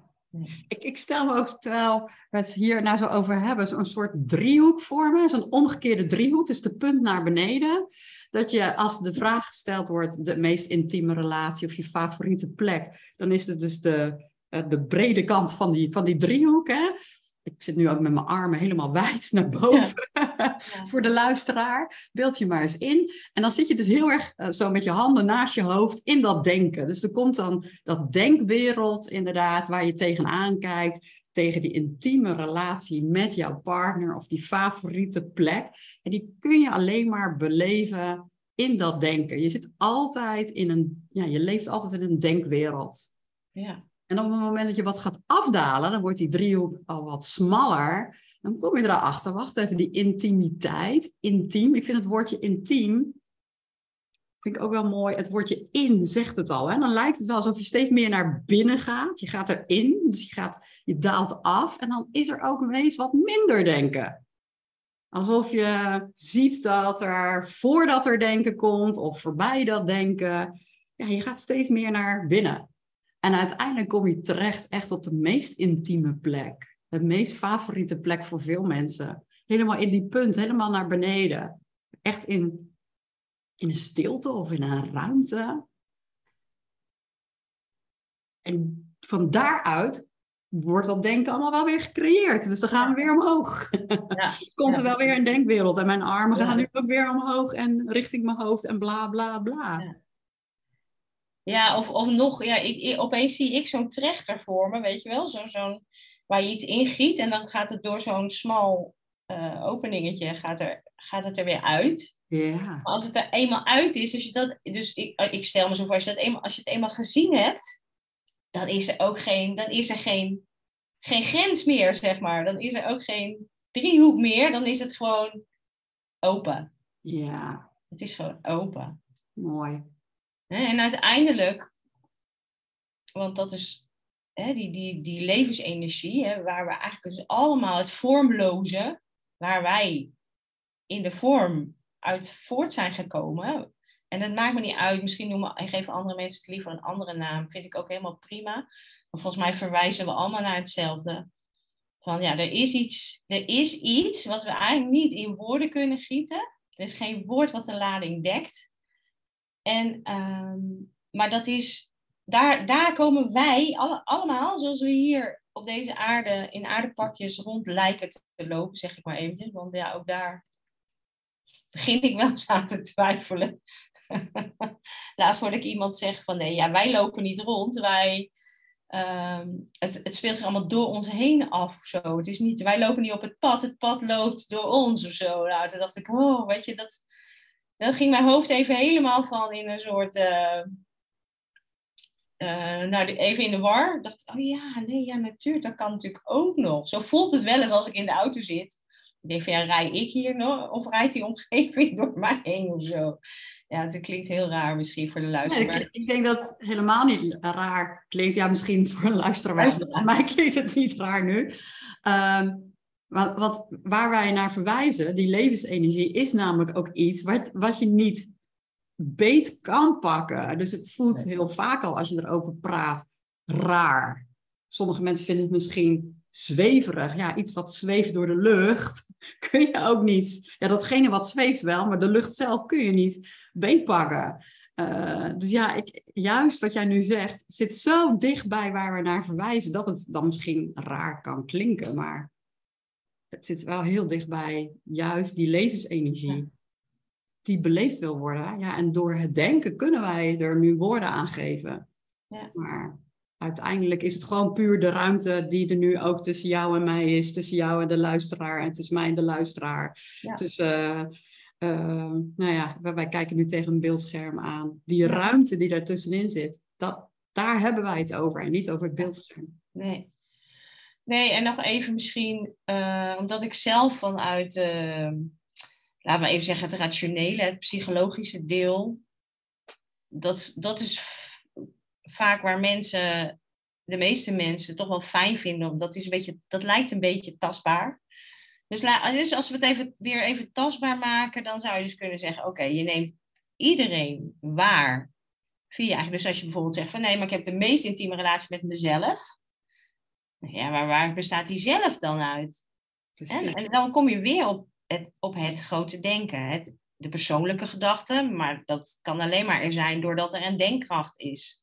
Ik, 0.68 0.78
ik, 0.78 0.96
stel 0.96 1.26
me 1.26 1.34
ook, 1.34 1.48
terwijl 1.48 2.10
we 2.30 2.36
het 2.36 2.54
hier 2.54 2.82
nou 2.82 2.96
zo 2.96 3.06
over 3.06 3.40
hebben, 3.40 3.68
zo'n 3.68 3.84
soort 3.84 4.14
driehoek 4.26 4.80
vormen, 4.80 5.28
zo'n 5.28 5.50
omgekeerde 5.52 6.06
driehoek, 6.06 6.46
dus 6.46 6.60
de 6.60 6.74
punt 6.74 7.00
naar 7.00 7.22
beneden. 7.22 7.86
Dat 8.30 8.50
je 8.50 8.76
als 8.76 9.00
de 9.00 9.14
vraag 9.14 9.46
gesteld 9.46 9.88
wordt, 9.88 10.24
de 10.24 10.36
meest 10.36 10.66
intieme 10.66 11.14
relatie 11.14 11.66
of 11.66 11.74
je 11.74 11.84
favoriete 11.84 12.48
plek, 12.48 13.12
dan 13.16 13.32
is 13.32 13.46
het 13.46 13.60
dus 13.60 13.80
de, 13.80 14.28
eh, 14.48 14.68
de 14.68 14.80
brede 14.80 15.24
kant 15.24 15.52
van 15.52 15.72
die, 15.72 15.92
van 15.92 16.04
die 16.04 16.16
driehoek. 16.16 16.68
Hè? 16.68 16.90
Ik 17.54 17.62
zit 17.62 17.76
nu 17.76 17.88
ook 17.88 18.00
met 18.00 18.12
mijn 18.12 18.26
armen 18.26 18.58
helemaal 18.58 18.92
wijd 19.02 19.28
naar 19.32 19.48
boven 19.48 20.08
voor 20.88 21.02
de 21.02 21.10
luisteraar. 21.10 22.08
Beeld 22.12 22.38
je 22.38 22.46
maar 22.46 22.62
eens 22.62 22.78
in. 22.78 23.10
En 23.32 23.42
dan 23.42 23.50
zit 23.50 23.68
je 23.68 23.74
dus 23.74 23.86
heel 23.86 24.10
erg 24.10 24.32
uh, 24.36 24.50
zo 24.50 24.70
met 24.70 24.82
je 24.82 24.90
handen 24.90 25.24
naast 25.24 25.54
je 25.54 25.62
hoofd 25.62 26.00
in 26.04 26.20
dat 26.20 26.44
denken. 26.44 26.86
Dus 26.86 27.02
er 27.02 27.10
komt 27.10 27.36
dan 27.36 27.64
dat 27.82 28.12
denkwereld 28.12 29.08
inderdaad 29.08 29.68
waar 29.68 29.86
je 29.86 29.94
tegenaan 29.94 30.58
kijkt. 30.58 31.16
Tegen 31.32 31.60
die 31.60 31.72
intieme 31.72 32.34
relatie 32.34 33.04
met 33.04 33.34
jouw 33.34 33.60
partner 33.60 34.16
of 34.16 34.26
die 34.26 34.42
favoriete 34.42 35.24
plek. 35.24 35.68
En 36.02 36.10
die 36.10 36.36
kun 36.40 36.60
je 36.60 36.70
alleen 36.70 37.08
maar 37.08 37.36
beleven 37.36 38.30
in 38.54 38.76
dat 38.76 39.00
denken. 39.00 39.40
Je 39.40 39.50
zit 39.50 39.70
altijd 39.76 40.50
in 40.50 40.70
een, 40.70 41.06
ja, 41.10 41.24
je 41.24 41.40
leeft 41.40 41.68
altijd 41.68 41.92
in 41.92 42.02
een 42.02 42.18
denkwereld. 42.18 43.12
Ja. 43.50 43.84
En 44.08 44.18
op 44.18 44.30
het 44.30 44.40
moment 44.40 44.66
dat 44.66 44.76
je 44.76 44.82
wat 44.82 44.98
gaat 44.98 45.20
afdalen, 45.26 45.90
dan 45.90 46.00
wordt 46.00 46.18
die 46.18 46.28
driehoek 46.28 46.78
al 46.86 47.04
wat 47.04 47.24
smaller. 47.24 48.16
Dan 48.40 48.58
kom 48.58 48.76
je 48.76 48.82
erachter, 48.82 49.32
wacht 49.32 49.56
even, 49.56 49.76
die 49.76 49.90
intimiteit, 49.90 51.12
intiem. 51.20 51.74
Ik 51.74 51.84
vind 51.84 51.96
het 51.96 52.06
woordje 52.06 52.38
intiem, 52.38 53.18
vind 54.40 54.56
ik 54.56 54.62
ook 54.62 54.70
wel 54.70 54.88
mooi. 54.88 55.16
Het 55.16 55.28
woordje 55.28 55.66
in 55.70 56.04
zegt 56.04 56.36
het 56.36 56.50
al. 56.50 56.70
Hè? 56.70 56.78
Dan 56.78 56.92
lijkt 56.92 57.18
het 57.18 57.26
wel 57.26 57.36
alsof 57.36 57.58
je 57.58 57.64
steeds 57.64 57.90
meer 57.90 58.08
naar 58.08 58.42
binnen 58.46 58.78
gaat. 58.78 59.20
Je 59.20 59.28
gaat 59.28 59.48
erin, 59.48 60.06
dus 60.10 60.28
je, 60.28 60.34
gaat, 60.34 60.58
je 60.84 60.98
daalt 60.98 61.42
af. 61.42 61.78
En 61.78 61.88
dan 61.88 62.08
is 62.12 62.28
er 62.28 62.40
ook 62.40 62.62
ineens 62.62 62.96
wat 62.96 63.12
minder 63.12 63.64
denken. 63.64 64.26
Alsof 65.08 65.50
je 65.50 66.02
ziet 66.12 66.62
dat 66.62 67.00
er 67.02 67.48
voordat 67.48 68.06
er 68.06 68.18
denken 68.18 68.56
komt 68.56 68.96
of 68.96 69.20
voorbij 69.20 69.64
dat 69.64 69.86
denken. 69.86 70.60
Ja, 70.94 71.06
je 71.06 71.20
gaat 71.20 71.40
steeds 71.40 71.68
meer 71.68 71.90
naar 71.90 72.26
binnen. 72.26 72.68
En 73.20 73.34
uiteindelijk 73.34 73.88
kom 73.88 74.06
je 74.06 74.22
terecht 74.22 74.68
echt 74.68 74.90
op 74.90 75.02
de 75.02 75.12
meest 75.12 75.52
intieme 75.52 76.14
plek. 76.14 76.76
De 76.88 77.00
meest 77.00 77.36
favoriete 77.36 77.98
plek 77.98 78.22
voor 78.22 78.40
veel 78.40 78.62
mensen. 78.62 79.24
Helemaal 79.46 79.78
in 79.78 79.90
die 79.90 80.06
punt, 80.06 80.36
helemaal 80.36 80.70
naar 80.70 80.86
beneden. 80.86 81.60
Echt 82.02 82.24
in, 82.24 82.74
in 83.54 83.68
een 83.68 83.74
stilte 83.74 84.30
of 84.30 84.52
in 84.52 84.62
een 84.62 84.92
ruimte. 84.92 85.66
En 88.42 88.88
van 89.00 89.30
daaruit 89.30 90.08
wordt 90.48 90.86
dat 90.86 91.02
denken 91.02 91.32
allemaal 91.32 91.50
wel 91.50 91.64
weer 91.64 91.80
gecreëerd. 91.80 92.48
Dus 92.48 92.60
dan 92.60 92.68
gaan 92.68 92.94
we 92.94 93.02
weer 93.02 93.12
omhoog. 93.12 93.68
Ja, 94.08 94.32
Komt 94.54 94.76
er 94.76 94.82
wel 94.82 94.96
weer 94.96 95.16
een 95.16 95.24
denkwereld. 95.24 95.78
En 95.78 95.86
mijn 95.86 96.02
armen 96.02 96.36
gaan 96.36 96.56
nu 96.56 96.68
ook 96.72 96.86
weer 96.86 97.10
omhoog 97.10 97.52
en 97.52 97.92
richting 97.92 98.24
mijn 98.24 98.40
hoofd 98.40 98.66
en 98.66 98.78
bla 98.78 99.08
bla 99.08 99.38
bla. 99.38 99.96
Ja, 101.48 101.76
of, 101.76 101.90
of 101.90 102.10
nog, 102.10 102.44
ja, 102.44 102.56
ik, 102.56 103.00
opeens 103.00 103.36
zie 103.36 103.54
ik 103.54 103.66
zo'n 103.66 103.88
trechter 103.88 104.40
voor 104.40 104.68
me, 104.68 104.80
weet 104.80 105.02
je 105.02 105.08
wel? 105.08 105.28
Zo, 105.28 105.44
zo'n, 105.44 105.86
waar 106.26 106.42
je 106.42 106.50
iets 106.50 106.64
ingiet 106.64 107.18
en 107.18 107.30
dan 107.30 107.48
gaat 107.48 107.70
het 107.70 107.82
door 107.82 108.00
zo'n 108.00 108.30
smal 108.30 108.94
uh, 109.32 109.64
openingetje, 109.66 110.34
gaat, 110.34 110.60
er, 110.60 110.82
gaat 110.96 111.24
het 111.24 111.38
er 111.38 111.44
weer 111.44 111.60
uit. 111.60 112.16
Ja. 112.26 112.56
Maar 112.56 112.80
als 112.82 113.04
het 113.04 113.16
er 113.16 113.28
eenmaal 113.30 113.66
uit 113.66 113.94
is, 113.94 114.14
als 114.14 114.24
je 114.24 114.32
dat, 114.32 114.58
dus 114.62 114.94
ik, 114.94 115.20
ik 115.30 115.44
stel 115.44 115.68
me 115.68 115.74
zo 115.74 115.84
voor, 115.84 115.94
als 115.94 116.04
je, 116.04 116.14
dat 116.14 116.24
eenmaal, 116.24 116.42
als 116.42 116.54
je 116.54 116.60
het 116.64 116.70
eenmaal 116.70 116.90
gezien 116.90 117.34
hebt, 117.34 117.82
dan 118.50 118.68
is 118.68 118.88
er 118.88 119.00
ook 119.00 119.20
geen, 119.20 119.54
dan 119.54 119.68
is 119.68 119.90
er 119.90 119.98
geen, 119.98 120.48
geen 121.00 121.22
grens 121.22 121.64
meer, 121.64 121.96
zeg 121.96 122.20
maar. 122.20 122.44
Dan 122.44 122.60
is 122.60 122.74
er 122.74 122.86
ook 122.86 123.04
geen 123.04 123.48
driehoek 123.70 124.16
meer, 124.16 124.50
dan 124.50 124.66
is 124.66 124.78
het 124.78 124.96
gewoon 124.96 125.42
open. 126.18 126.72
Ja. 127.00 127.70
Het 127.88 128.00
is 128.00 128.14
gewoon 128.14 128.38
open. 128.42 129.02
Mooi. 129.32 129.96
En 130.48 130.80
uiteindelijk, 130.80 131.72
want 133.12 133.36
dat 133.36 133.52
is 133.52 133.88
die, 134.34 134.70
die, 134.70 135.00
die 135.00 135.24
levensenergie, 135.24 136.24
waar 136.24 136.66
we 136.66 136.70
eigenlijk 136.70 137.02
dus 137.02 137.26
allemaal 137.26 137.76
het 137.78 137.90
vormloze, 137.90 139.00
waar 139.36 139.62
wij 139.62 140.10
in 140.86 141.02
de 141.02 141.10
vorm 141.10 141.76
uit 141.98 142.30
voort 142.30 142.72
zijn 142.72 142.92
gekomen. 142.92 143.74
En 144.08 144.20
het 144.20 144.34
maakt 144.34 144.54
me 144.54 144.60
niet 144.60 144.76
uit, 144.76 145.02
misschien 145.02 145.28
noemen, 145.28 145.54
en 145.54 145.68
geven 145.68 145.92
andere 145.92 146.16
mensen 146.16 146.38
het 146.38 146.50
liever 146.50 146.72
een 146.72 146.80
andere 146.80 147.16
naam, 147.16 147.50
vind 147.50 147.64
ik 147.64 147.76
ook 147.76 147.88
helemaal 147.88 148.16
prima. 148.16 148.54
Maar 149.10 149.20
volgens 149.20 149.42
mij 149.42 149.52
verwijzen 149.52 150.04
we 150.04 150.12
allemaal 150.12 150.40
naar 150.40 150.56
hetzelfde. 150.56 151.28
Van 151.98 152.22
ja, 152.22 152.38
er 152.38 152.50
is 152.50 152.72
iets, 152.72 153.22
er 153.26 153.48
is 153.48 153.80
iets 153.80 154.24
wat 154.24 154.44
we 154.44 154.50
eigenlijk 154.50 154.90
niet 154.90 155.12
in 155.12 155.34
woorden 155.34 155.70
kunnen 155.70 155.98
gieten. 155.98 156.52
Er 156.70 156.84
is 156.84 156.94
geen 156.94 157.24
woord 157.26 157.50
wat 157.50 157.66
de 157.66 157.76
lading 157.76 158.24
dekt. 158.24 158.67
En, 159.68 160.00
ehm, 160.02 160.60
maar 161.10 161.30
dat 161.30 161.46
is, 161.46 161.92
daar, 162.24 162.66
daar 162.66 162.92
komen 162.94 163.32
wij 163.32 163.74
alle, 163.76 164.04
allemaal, 164.04 164.58
zoals 164.58 164.80
we 164.80 164.90
hier 164.90 165.42
op 165.52 165.66
deze 165.66 165.96
aarde 165.96 166.48
in 166.50 166.66
aardepakjes 166.66 167.38
rond 167.38 167.66
lijken 167.66 168.10
te 168.10 168.46
lopen, 168.48 168.76
zeg 168.76 168.98
ik 168.98 169.04
maar 169.04 169.16
eventjes. 169.16 169.52
Want 169.52 169.74
ja, 169.74 169.92
ook 169.92 170.06
daar 170.06 170.46
begin 171.70 172.02
ik 172.02 172.16
wel 172.16 172.28
eens 172.28 172.48
aan 172.48 172.66
te 172.66 172.80
twijfelen. 172.80 173.62
Laatst 175.16 175.40
hoorde 175.40 175.56
ik 175.56 175.64
iemand 175.64 175.98
zeggen 175.98 176.24
van 176.24 176.36
nee, 176.36 176.54
ja, 176.54 176.70
wij 176.70 176.90
lopen 176.90 177.22
niet 177.22 177.40
rond. 177.40 177.78
Wij, 177.78 178.30
ehm, 178.86 179.48
het, 179.78 180.00
het 180.02 180.16
speelt 180.16 180.36
zich 180.36 180.44
allemaal 180.44 180.68
door 180.68 180.86
ons 180.86 181.10
heen 181.10 181.48
af 181.50 181.84
zo. 181.84 182.16
Het 182.16 182.26
is 182.26 182.38
niet, 182.38 182.62
wij 182.62 182.78
lopen 182.78 183.02
niet 183.02 183.12
op 183.12 183.20
het 183.22 183.38
pad, 183.38 183.62
het 183.62 183.78
pad 183.78 184.02
loopt 184.02 184.50
door 184.50 184.64
ons 184.64 185.06
of 185.06 185.12
zo. 185.12 185.46
Nou, 185.46 185.68
toen 185.68 185.78
dacht 185.78 185.96
ik, 185.96 186.08
oh, 186.08 186.46
weet 186.46 186.64
je, 186.64 186.74
dat, 186.76 187.00
dan 187.78 187.92
ging 187.92 188.10
mijn 188.10 188.24
hoofd 188.24 188.48
even 188.48 188.76
helemaal 188.76 189.24
van 189.24 189.52
in 189.52 189.68
een 189.68 189.78
soort. 189.78 190.16
Uh, 190.16 190.62
nou, 192.88 193.06
even 193.06 193.44
in 193.44 193.50
de 193.50 193.58
war. 193.58 193.96
Ik 193.96 194.02
dacht, 194.02 194.22
oh 194.26 194.40
ja, 194.40 194.82
nee, 194.86 195.04
ja, 195.04 195.16
natuurlijk, 195.16 195.64
dat 195.64 195.74
kan 195.74 195.90
natuurlijk 195.90 196.20
ook 196.24 196.56
nog. 196.56 196.88
Zo 196.88 197.00
voelt 197.00 197.32
het 197.32 197.42
wel 197.42 197.62
eens 197.62 197.70
als 197.70 197.88
ik 197.88 197.94
in 197.94 198.06
de 198.06 198.12
auto 198.12 198.40
zit. 198.40 198.78
Ik 199.20 199.28
denk 199.28 199.42
van, 199.42 199.52
ja, 199.52 199.62
rij 199.62 199.90
ik 199.90 200.10
hier 200.12 200.36
nog? 200.36 200.70
Of 200.70 200.88
rijdt 200.88 201.12
die 201.12 201.24
omgeving 201.24 201.96
door 201.98 202.18
mij 202.18 202.40
heen 202.42 202.68
of 202.68 202.82
zo? 202.82 203.18
Ja, 203.68 203.82
het 203.86 204.00
klinkt 204.00 204.28
heel 204.28 204.48
raar 204.48 204.76
misschien 204.76 205.10
voor 205.10 205.20
de 205.20 205.26
luisteraar. 205.26 205.88
ik, 205.90 206.06
denk 206.06 206.24
dat 206.24 206.38
het 206.38 206.68
helemaal 206.68 207.04
niet 207.04 207.36
raar 207.40 208.06
klinkt. 208.08 208.34
Ja, 208.34 208.48
misschien 208.48 208.88
voor 208.88 209.10
een 209.10 209.16
luisteraar. 209.16 209.74
Voor 209.74 210.04
mij 210.04 210.24
klinkt 210.24 210.54
het 210.54 210.74
niet 210.74 210.94
raar 210.96 211.24
nu. 211.24 211.54
Uh, 212.02 212.48
wat, 213.08 213.38
wat, 213.38 213.66
waar 213.82 214.10
wij 214.10 214.32
naar 214.32 214.52
verwijzen, 214.52 215.14
die 215.14 215.28
levensenergie, 215.28 216.12
is 216.12 216.32
namelijk 216.32 216.76
ook 216.76 216.92
iets 216.92 217.22
wat, 217.22 217.50
wat 217.52 217.78
je 217.78 217.86
niet 217.86 218.32
beet 218.94 219.58
kan 219.60 219.98
pakken. 219.98 220.58
Dus 220.58 220.72
het 220.72 220.92
voelt 220.92 221.24
heel 221.24 221.48
vaak 221.48 221.82
al 221.82 221.98
als 221.98 222.08
je 222.08 222.16
erover 222.16 222.54
praat 222.54 223.06
raar. 223.44 224.26
Sommige 224.68 225.02
mensen 225.02 225.24
vinden 225.24 225.44
het 225.44 225.52
misschien 225.52 226.22
zweverig. 226.30 227.16
Ja, 227.16 227.36
iets 227.36 227.52
wat 227.52 227.74
zweeft 227.74 228.14
door 228.14 228.26
de 228.26 228.36
lucht 228.36 229.06
kun 229.50 229.60
je 229.60 229.80
ook 229.86 230.02
niet. 230.02 230.54
Ja, 230.58 230.68
datgene 230.68 231.08
wat 231.08 231.28
zweeft 231.28 231.62
wel, 231.62 231.86
maar 231.86 232.00
de 232.00 232.08
lucht 232.08 232.34
zelf 232.34 232.66
kun 232.66 232.78
je 232.78 232.90
niet 232.90 233.28
beetpakken. 233.52 234.44
Uh, 234.74 235.28
dus 235.38 235.50
ja, 235.50 235.74
ik, 235.74 236.02
juist 236.12 236.60
wat 236.60 236.72
jij 236.72 236.84
nu 236.84 237.00
zegt, 237.00 237.44
zit 237.46 237.74
zo 237.74 238.16
dichtbij 238.16 238.72
waar 238.72 238.94
we 238.94 239.00
naar 239.00 239.24
verwijzen 239.24 239.72
dat 239.72 239.86
het 239.86 240.06
dan 240.10 240.26
misschien 240.26 240.70
raar 240.74 241.20
kan 241.20 241.46
klinken. 241.46 241.94
Maar 241.94 242.30
het 243.28 243.46
zit 243.46 243.62
wel 243.62 243.82
heel 243.82 244.06
dichtbij 244.06 244.72
juist 244.82 245.36
die 245.36 245.50
levensenergie. 245.50 246.50
die 247.42 247.60
beleefd 247.60 247.98
wil 247.98 248.18
worden. 248.18 248.58
Ja, 248.58 248.76
en 248.76 248.92
door 248.92 249.14
het 249.14 249.34
denken 249.34 249.76
kunnen 249.76 250.00
wij 250.00 250.38
er 250.38 250.58
nu 250.58 250.76
woorden 250.76 251.08
aan 251.08 251.28
geven. 251.28 251.88
Ja. 252.26 252.50
Maar 252.54 252.98
uiteindelijk 253.36 254.02
is 254.02 254.14
het 254.14 254.24
gewoon 254.24 254.52
puur 254.52 254.80
de 254.80 254.88
ruimte 254.88 255.46
die 255.48 255.68
er 255.68 255.76
nu 255.76 255.98
ook 255.98 256.22
tussen 256.22 256.48
jou 256.48 256.76
en 256.76 256.84
mij 256.84 257.16
is. 257.16 257.32
Tussen 257.32 257.56
jou 257.56 257.82
en 257.82 257.88
de 257.88 257.96
luisteraar 257.96 258.62
en 258.62 258.72
tussen 258.72 258.94
mij 258.94 259.08
en 259.08 259.14
de 259.14 259.22
luisteraar. 259.22 259.98
Ja. 260.20 260.34
Tussen, 260.34 261.10
eh, 261.58 262.12
nou 262.36 262.52
ja, 262.52 262.78
wij, 262.82 262.94
wij 262.94 263.08
kijken 263.08 263.36
nu 263.36 263.44
tegen 263.44 263.72
een 263.72 263.80
beeldscherm 263.80 264.38
aan. 264.38 264.82
Die 264.84 265.06
ruimte 265.06 265.56
die 265.56 265.68
daartussenin 265.68 266.28
zit, 266.28 266.60
dat, 266.76 267.08
daar 267.32 267.60
hebben 267.60 267.82
wij 267.82 267.98
het 267.98 268.14
over 268.14 268.40
en 268.40 268.50
niet 268.50 268.70
over 268.70 268.86
het 268.86 268.94
beeldscherm. 268.94 269.60
Nee. 269.70 270.10
Nee, 271.08 271.30
en 271.30 271.42
nog 271.42 271.62
even 271.62 271.92
misschien, 271.92 272.54
eh, 272.64 273.16
omdat 273.18 273.42
ik 273.42 273.54
zelf 273.54 273.98
vanuit, 273.98 274.56
uh, 274.56 275.10
laten 275.98 276.22
we 276.22 276.28
even 276.28 276.44
zeggen, 276.44 276.70
het 276.70 276.78
rationele, 276.78 277.42
het 277.42 277.58
psychologische 277.58 278.44
deel, 278.44 279.00
dat, 280.08 280.52
dat 280.56 280.80
is 280.80 281.02
vaak 282.02 282.42
waar 282.42 282.60
mensen, 282.60 283.40
de 283.84 283.96
meeste 283.96 284.32
mensen, 284.32 284.76
toch 284.76 284.88
wel 284.88 285.00
fijn 285.00 285.38
vinden. 285.38 285.70
Omdat 285.70 285.96
is 285.96 286.04
een 286.04 286.10
beetje, 286.10 286.38
dat 286.48 286.62
lijkt 286.62 286.90
een 286.90 287.00
beetje 287.00 287.38
tastbaar. 287.38 288.00
Dus, 288.66 288.80
dus 289.12 289.32
als 289.32 289.50
we 289.50 289.54
het 289.54 289.64
even, 289.64 289.94
weer 289.98 290.22
even 290.22 290.52
tastbaar 290.52 290.98
maken, 290.98 291.44
dan 291.44 291.60
zou 291.60 291.76
je 291.76 291.84
dus 291.84 291.94
kunnen 291.94 292.18
zeggen, 292.18 292.46
oké, 292.46 292.62
je 292.62 292.82
neemt 292.82 293.12
iedereen 293.56 294.36
waar 294.40 295.10
via 295.68 295.86
eigenlijk. 295.86 296.16
Dus 296.16 296.26
als 296.26 296.36
je 296.36 296.44
bijvoorbeeld 296.44 296.74
zegt 296.74 296.90
van 296.90 297.00
nee, 297.00 297.16
maar 297.16 297.26
ik 297.26 297.32
heb 297.32 297.44
de 297.44 297.52
meest 297.52 297.84
intieme 297.84 298.16
relatie 298.16 298.46
met 298.50 298.62
mezelf. 298.62 299.37
Ja, 300.38 300.70
maar 300.70 300.86
waar 300.86 301.14
bestaat 301.14 301.46
die 301.46 301.58
zelf 301.58 301.98
dan 301.98 302.20
uit? 302.20 302.62
En, 303.14 303.52
en, 303.52 303.70
dan 303.70 303.90
kom 303.90 304.08
je 304.08 304.20
weer 304.20 304.46
op 304.46 304.68
het, 304.86 305.10
op 305.18 305.34
het 305.34 305.60
grote 305.60 306.00
denken. 306.00 306.46
Het, 306.46 306.72
de 306.96 307.08
persoonlijke 307.08 307.66
gedachten, 307.66 308.36
maar 308.36 308.62
dat 308.64 308.98
kan 309.02 309.20
alleen 309.20 309.46
maar 309.46 309.62
er 309.62 309.72
zijn 309.72 310.00
doordat 310.00 310.34
er 310.34 310.46
een 310.46 310.56
denkkracht 310.56 311.20
is. 311.20 311.62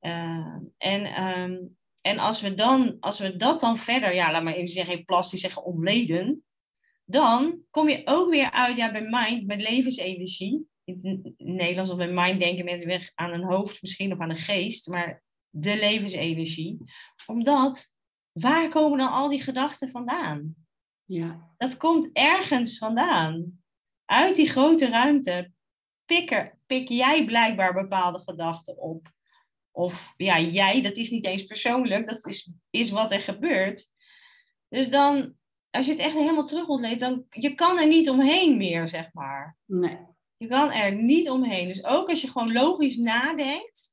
Uh, 0.00 0.56
en, 0.76 1.22
um, 1.22 1.76
en 2.00 2.18
als 2.18 2.40
we, 2.40 2.54
dan, 2.54 2.96
als 3.00 3.18
we 3.18 3.36
dat 3.36 3.60
dan 3.60 3.78
verder, 3.78 4.14
ja, 4.14 4.32
laat 4.32 4.42
maar 4.42 4.54
even 4.54 4.68
zeggen, 4.68 5.04
plastisch 5.04 5.40
zeggen, 5.40 5.64
ontleden, 5.64 6.44
dan 7.04 7.58
kom 7.70 7.88
je 7.88 8.02
ook 8.04 8.30
weer 8.30 8.50
uit 8.50 8.76
ja, 8.76 8.92
bij 8.92 9.06
mind, 9.10 9.46
met 9.46 9.62
levensenergie. 9.62 10.66
In 10.84 11.34
Nederlands 11.36 11.90
of 11.90 11.96
bij 11.96 12.12
mind 12.12 12.40
denken 12.40 12.64
mensen 12.64 12.86
weer 12.86 13.12
aan 13.14 13.32
een 13.32 13.44
hoofd 13.44 13.82
misschien 13.82 14.12
of 14.12 14.18
aan 14.18 14.30
een 14.30 14.36
geest, 14.36 14.88
maar 14.88 15.22
de 15.54 15.76
levensenergie. 15.76 16.78
Omdat, 17.26 17.94
waar 18.32 18.68
komen 18.68 18.98
dan 18.98 19.12
al 19.12 19.28
die 19.28 19.42
gedachten 19.42 19.90
vandaan? 19.90 20.54
Ja. 21.04 21.54
Dat 21.56 21.76
komt 21.76 22.10
ergens 22.12 22.78
vandaan. 22.78 23.62
Uit 24.04 24.36
die 24.36 24.48
grote 24.48 24.88
ruimte 24.88 25.52
pik, 26.04 26.54
pik 26.66 26.88
jij 26.88 27.24
blijkbaar 27.24 27.72
bepaalde 27.72 28.18
gedachten 28.18 28.78
op. 28.78 29.12
Of 29.70 30.14
ja, 30.16 30.40
jij, 30.40 30.82
dat 30.82 30.96
is 30.96 31.10
niet 31.10 31.26
eens 31.26 31.44
persoonlijk, 31.44 32.08
dat 32.08 32.26
is, 32.26 32.52
is 32.70 32.90
wat 32.90 33.12
er 33.12 33.20
gebeurt. 33.20 33.90
Dus 34.68 34.90
dan, 34.90 35.34
als 35.70 35.86
je 35.86 35.92
het 35.92 36.00
echt 36.00 36.14
helemaal 36.14 36.46
terug 36.46 36.66
ontleedt, 36.66 37.00
dan 37.00 37.26
je 37.30 37.54
kan 37.54 37.78
er 37.78 37.86
niet 37.86 38.10
omheen 38.10 38.56
meer, 38.56 38.88
zeg 38.88 39.12
maar. 39.12 39.56
Nee. 39.64 39.98
Je 40.36 40.48
kan 40.48 40.72
er 40.72 40.94
niet 40.94 41.30
omheen. 41.30 41.68
Dus 41.68 41.84
ook 41.84 42.08
als 42.08 42.20
je 42.20 42.30
gewoon 42.30 42.52
logisch 42.52 42.96
nadenkt, 42.96 43.91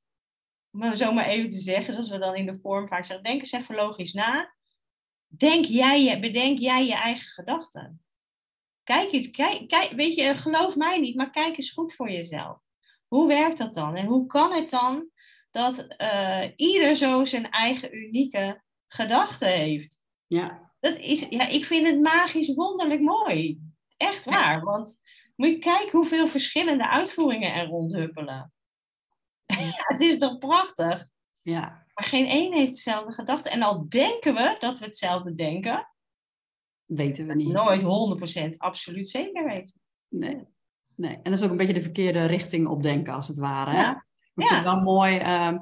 om 0.71 0.81
het 0.81 0.97
zo 0.97 1.13
maar 1.13 1.25
even 1.25 1.49
te 1.49 1.57
zeggen, 1.57 1.93
zoals 1.93 2.09
we 2.09 2.17
dan 2.17 2.35
in 2.35 2.45
de 2.45 2.59
vorm 2.61 2.87
vaak 2.87 3.05
zeggen, 3.05 3.25
denk 3.25 3.41
eens 3.41 3.51
even 3.51 3.75
logisch 3.75 4.13
na. 4.13 4.53
Denk 5.27 5.65
jij, 5.65 6.19
bedenk 6.19 6.59
jij 6.59 6.85
je 6.85 6.93
eigen 6.93 7.27
gedachten. 7.27 8.03
Kijk 8.83 9.11
eens, 9.11 9.31
kijk, 9.31 9.67
kijk, 9.67 9.91
weet 9.91 10.15
je, 10.15 10.35
geloof 10.35 10.75
mij 10.75 10.99
niet, 10.99 11.15
maar 11.15 11.29
kijk 11.29 11.57
eens 11.57 11.71
goed 11.71 11.93
voor 11.93 12.11
jezelf. 12.11 12.57
Hoe 13.07 13.27
werkt 13.27 13.57
dat 13.57 13.73
dan? 13.73 13.95
En 13.95 14.05
hoe 14.05 14.25
kan 14.25 14.53
het 14.53 14.69
dan 14.69 15.09
dat 15.51 15.87
uh, 15.97 16.43
ieder 16.55 16.95
zo 16.95 17.25
zijn 17.25 17.49
eigen 17.49 17.97
unieke 17.97 18.63
gedachten 18.87 19.47
heeft? 19.47 20.01
Ja. 20.27 20.73
Dat 20.79 20.97
is, 20.97 21.27
ja, 21.29 21.47
ik 21.47 21.65
vind 21.65 21.87
het 21.87 22.01
magisch 22.01 22.53
wonderlijk 22.53 23.01
mooi. 23.01 23.59
Echt 23.97 24.25
waar. 24.25 24.63
Want 24.63 24.97
moet 25.35 25.49
je 25.49 25.57
kijken 25.57 25.91
hoeveel 25.91 26.27
verschillende 26.27 26.89
uitvoeringen 26.89 27.53
er 27.53 27.65
rondhuppelen. 27.65 28.53
Ja, 29.57 29.71
het 29.93 30.01
is 30.01 30.17
toch 30.17 30.37
prachtig? 30.37 31.09
Ja. 31.41 31.85
Maar 31.93 32.07
geen 32.07 32.27
één 32.27 32.53
heeft 32.53 32.73
dezelfde 32.73 33.13
gedachte. 33.13 33.49
En 33.49 33.61
al 33.61 33.89
denken 33.89 34.33
we 34.33 34.55
dat 34.59 34.79
we 34.79 34.85
hetzelfde 34.85 35.33
denken, 35.35 35.87
weten 36.85 37.27
we 37.27 37.35
niet. 37.35 37.47
Nooit 37.47 37.81
100% 38.53 38.57
absoluut 38.57 39.09
zeker 39.09 39.45
weten. 39.45 39.81
Nee. 40.07 40.47
nee. 40.95 41.13
En 41.13 41.23
dat 41.23 41.33
is 41.33 41.41
ook 41.41 41.51
een 41.51 41.57
beetje 41.57 41.73
de 41.73 41.81
verkeerde 41.81 42.25
richting 42.25 42.67
op 42.67 42.83
denken, 42.83 43.13
als 43.13 43.27
het 43.27 43.37
ware. 43.37 43.71
Hè? 43.71 43.81
Ja. 43.81 44.05
Ik 44.35 44.47
vind 44.47 44.49
het 44.49 44.73
wel 44.73 44.81
mooi. 44.81 45.19
Uh, 45.19 45.53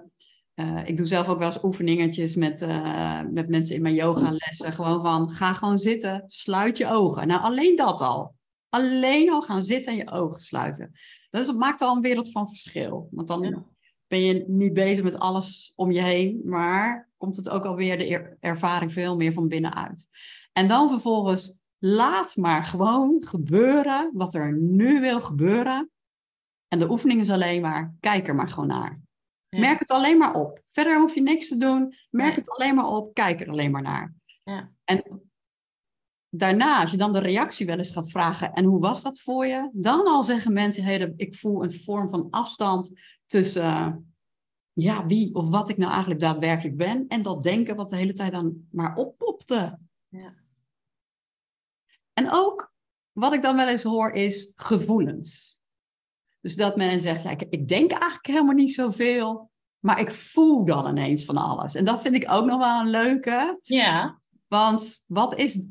uh, 0.56 0.88
ik 0.88 0.98
doe 0.98 1.06
zelf 1.06 1.28
ook 1.28 1.38
wel 1.38 1.48
eens 1.48 1.64
oefeningetjes 1.64 2.36
met, 2.36 2.62
uh, 2.62 3.22
met 3.22 3.50
mensen 3.50 3.76
in 3.76 3.82
mijn 3.82 3.96
yogalessen. 3.96 4.74
Gewoon 4.74 5.02
van, 5.02 5.30
ga 5.30 5.54
gewoon 5.54 5.78
zitten, 5.78 6.24
sluit 6.28 6.78
je 6.78 6.88
ogen. 6.88 7.28
Nou, 7.28 7.42
alleen 7.42 7.76
dat 7.76 8.02
al. 8.02 8.36
Alleen 8.70 9.32
al 9.32 9.42
gaan 9.42 9.64
zitten 9.64 9.92
en 9.92 9.98
je 9.98 10.12
ogen 10.12 10.42
sluiten. 10.42 10.92
Dat 11.30 11.48
is, 11.48 11.54
maakt 11.54 11.82
al 11.82 11.96
een 11.96 12.02
wereld 12.02 12.32
van 12.32 12.48
verschil. 12.48 13.08
Want 13.12 13.28
dan 13.28 13.42
Ja. 13.42 13.66
Ben 14.08 14.20
je 14.22 14.44
niet 14.48 14.74
bezig 14.74 15.04
met 15.04 15.20
alles 15.20 15.74
om 15.76 15.92
je 15.92 16.02
heen. 16.02 16.42
Maar 16.46 17.10
komt 17.18 17.36
het 17.36 17.50
ook 17.50 17.66
alweer 17.66 17.98
de 17.98 18.08
er- 18.08 18.38
ervaring 18.40 18.94
veel 18.94 19.16
meer 19.16 19.34
van 19.34 19.48
binnenuit. 19.48 20.08
En 20.54 20.68
dan 20.68 20.90
vervolgens 20.90 21.58
laat 21.80 22.36
maar 22.36 22.64
gewoon 22.66 23.24
gebeuren 23.26 24.12
wat 24.14 24.34
er 24.34 24.54
nu 24.58 25.00
wil 25.00 25.22
gebeuren. 25.22 25.90
En 26.68 26.80
de 26.80 26.90
oefening 26.90 27.22
is 27.22 27.30
alleen 27.30 27.62
maar, 27.62 27.96
kijk 28.00 28.28
er 28.28 28.36
maar 28.36 28.50
gewoon 28.50 28.68
naar. 28.68 29.02
Ja. 29.50 29.60
Merk 29.60 29.80
het 29.80 29.92
alleen 29.92 30.18
maar 30.18 30.34
op. 30.34 30.62
Verder 30.72 31.00
hoef 31.00 31.14
je 31.16 31.22
niks 31.22 31.48
te 31.48 31.58
doen. 31.58 31.96
Merk 32.10 32.30
Nee. 32.30 32.40
het 32.40 32.50
alleen 32.50 32.76
maar 32.76 32.88
op. 32.88 33.14
Kijk 33.14 33.42
er 33.42 33.50
alleen 33.50 33.72
maar 33.72 33.82
naar. 33.82 34.14
Ja. 34.44 34.72
En 34.84 35.27
daarna, 36.40 36.82
als 36.82 36.92
je 36.92 36.98
dan 36.98 37.14
de 37.14 37.20
reactie 37.20 37.66
wel 37.66 37.78
eens 37.78 37.92
gaat 37.92 38.12
vragen, 38.12 38.54
en 38.54 38.66
hoe 38.66 38.80
was 38.80 39.02
dat 39.02 39.20
voor 39.20 39.46
je? 39.46 39.70
Dan 39.74 40.08
al 40.08 40.24
zeggen 40.24 40.54
mensen, 40.54 40.84
hey, 40.84 41.14
ik 41.16 41.36
voel 41.36 41.64
een 41.64 41.74
vorm 41.74 42.10
van 42.10 42.28
afstand 42.30 42.92
tussen 43.26 43.64
eh, 43.64 43.94
ja, 44.74 45.06
wie 45.06 45.36
of 45.36 45.50
wat 45.50 45.70
ik 45.70 45.78
nou 45.78 45.92
eigenlijk 45.92 46.22
daadwerkelijk 46.22 46.78
ben. 46.78 47.08
En 47.08 47.22
dat 47.22 47.44
denken 47.44 47.76
wat 47.76 47.90
de 47.90 47.96
hele 47.96 48.14
tijd 48.14 48.32
dan 48.32 48.68
maar 48.72 48.96
oppopte. 48.96 49.80
Ja. 50.08 50.34
En 52.14 52.28
ook, 52.32 52.74
wat 53.12 53.34
ik 53.34 53.42
dan 53.42 53.56
wel 53.56 53.68
eens 53.68 53.84
hoor, 53.84 54.12
is 54.12 54.52
gevoelens. 54.56 55.62
Dus 56.42 56.56
dat 56.56 56.76
men 56.76 57.00
zegt, 57.00 57.24
ja, 57.24 57.30
ik, 57.30 57.42
ik 57.50 57.68
denk 57.68 57.92
eigenlijk 57.92 58.28
helemaal 58.28 58.54
niet 58.54 58.74
zoveel, 58.74 59.52
maar 59.80 60.00
ik 60.00 60.12
voel 60.12 60.66
dan 60.66 60.88
ineens 60.88 61.26
van 61.26 61.38
alles. 61.38 61.76
En 61.76 61.86
dat 61.86 62.02
vind 62.02 62.16
ik 62.16 62.32
ook 62.32 62.46
nog 62.46 62.58
wel 62.58 62.80
een 62.80 62.90
leuke. 62.90 63.60
Ja. 63.62 64.20
Want 64.48 65.04
wat 65.08 65.36
is, 65.36 65.66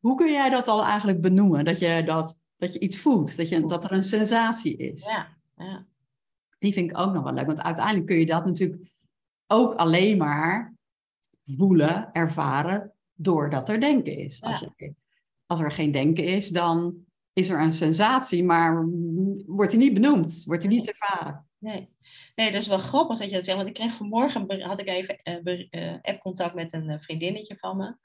hoe 0.00 0.16
kun 0.16 0.32
jij 0.32 0.50
dat 0.50 0.68
al 0.68 0.84
eigenlijk 0.84 1.20
benoemen? 1.20 1.64
Dat 1.64 1.78
je, 1.78 2.02
dat, 2.06 2.38
dat 2.56 2.72
je 2.72 2.78
iets 2.78 2.98
voelt, 2.98 3.36
dat, 3.36 3.48
je, 3.48 3.64
dat 3.64 3.84
er 3.84 3.92
een 3.92 4.02
sensatie 4.02 4.76
is. 4.76 5.06
Ja. 5.06 5.36
ja. 5.56 5.86
Die 6.58 6.72
vind 6.72 6.90
ik 6.90 6.98
ook 6.98 7.12
nog 7.12 7.24
wel 7.24 7.32
leuk. 7.32 7.46
Want 7.46 7.62
uiteindelijk 7.62 8.06
kun 8.06 8.18
je 8.18 8.26
dat 8.26 8.44
natuurlijk 8.44 8.92
ook 9.46 9.74
alleen 9.74 10.18
maar 10.18 10.74
voelen, 11.56 12.12
ervaren, 12.12 12.92
doordat 13.14 13.68
er 13.68 13.80
denken 13.80 14.16
is. 14.16 14.42
Als, 14.42 14.60
je, 14.76 14.94
als 15.46 15.60
er 15.60 15.72
geen 15.72 15.90
denken 15.90 16.24
is, 16.24 16.48
dan 16.48 17.06
is 17.32 17.48
er 17.48 17.60
een 17.60 17.72
sensatie, 17.72 18.44
maar 18.44 18.88
wordt 19.46 19.70
die 19.70 19.80
niet 19.80 19.94
benoemd, 19.94 20.44
wordt 20.44 20.62
die 20.62 20.70
niet 20.70 20.88
ervaren. 20.88 21.46
Nee. 21.58 21.88
nee, 22.34 22.52
dat 22.52 22.60
is 22.60 22.68
wel 22.68 22.78
grappig 22.78 23.18
dat 23.18 23.28
je 23.28 23.34
dat 23.34 23.44
zegt. 23.44 23.56
Want 23.56 23.68
ik 23.68 23.74
kreeg 23.74 23.92
vanmorgen, 23.92 24.62
had 24.62 24.80
ik 24.80 24.88
even 24.88 25.18
eh, 25.70 25.94
appcontact 26.02 26.54
met 26.54 26.72
een 26.72 26.88
eh, 26.88 26.98
vriendinnetje 26.98 27.56
van 27.56 27.76
me. 27.76 27.96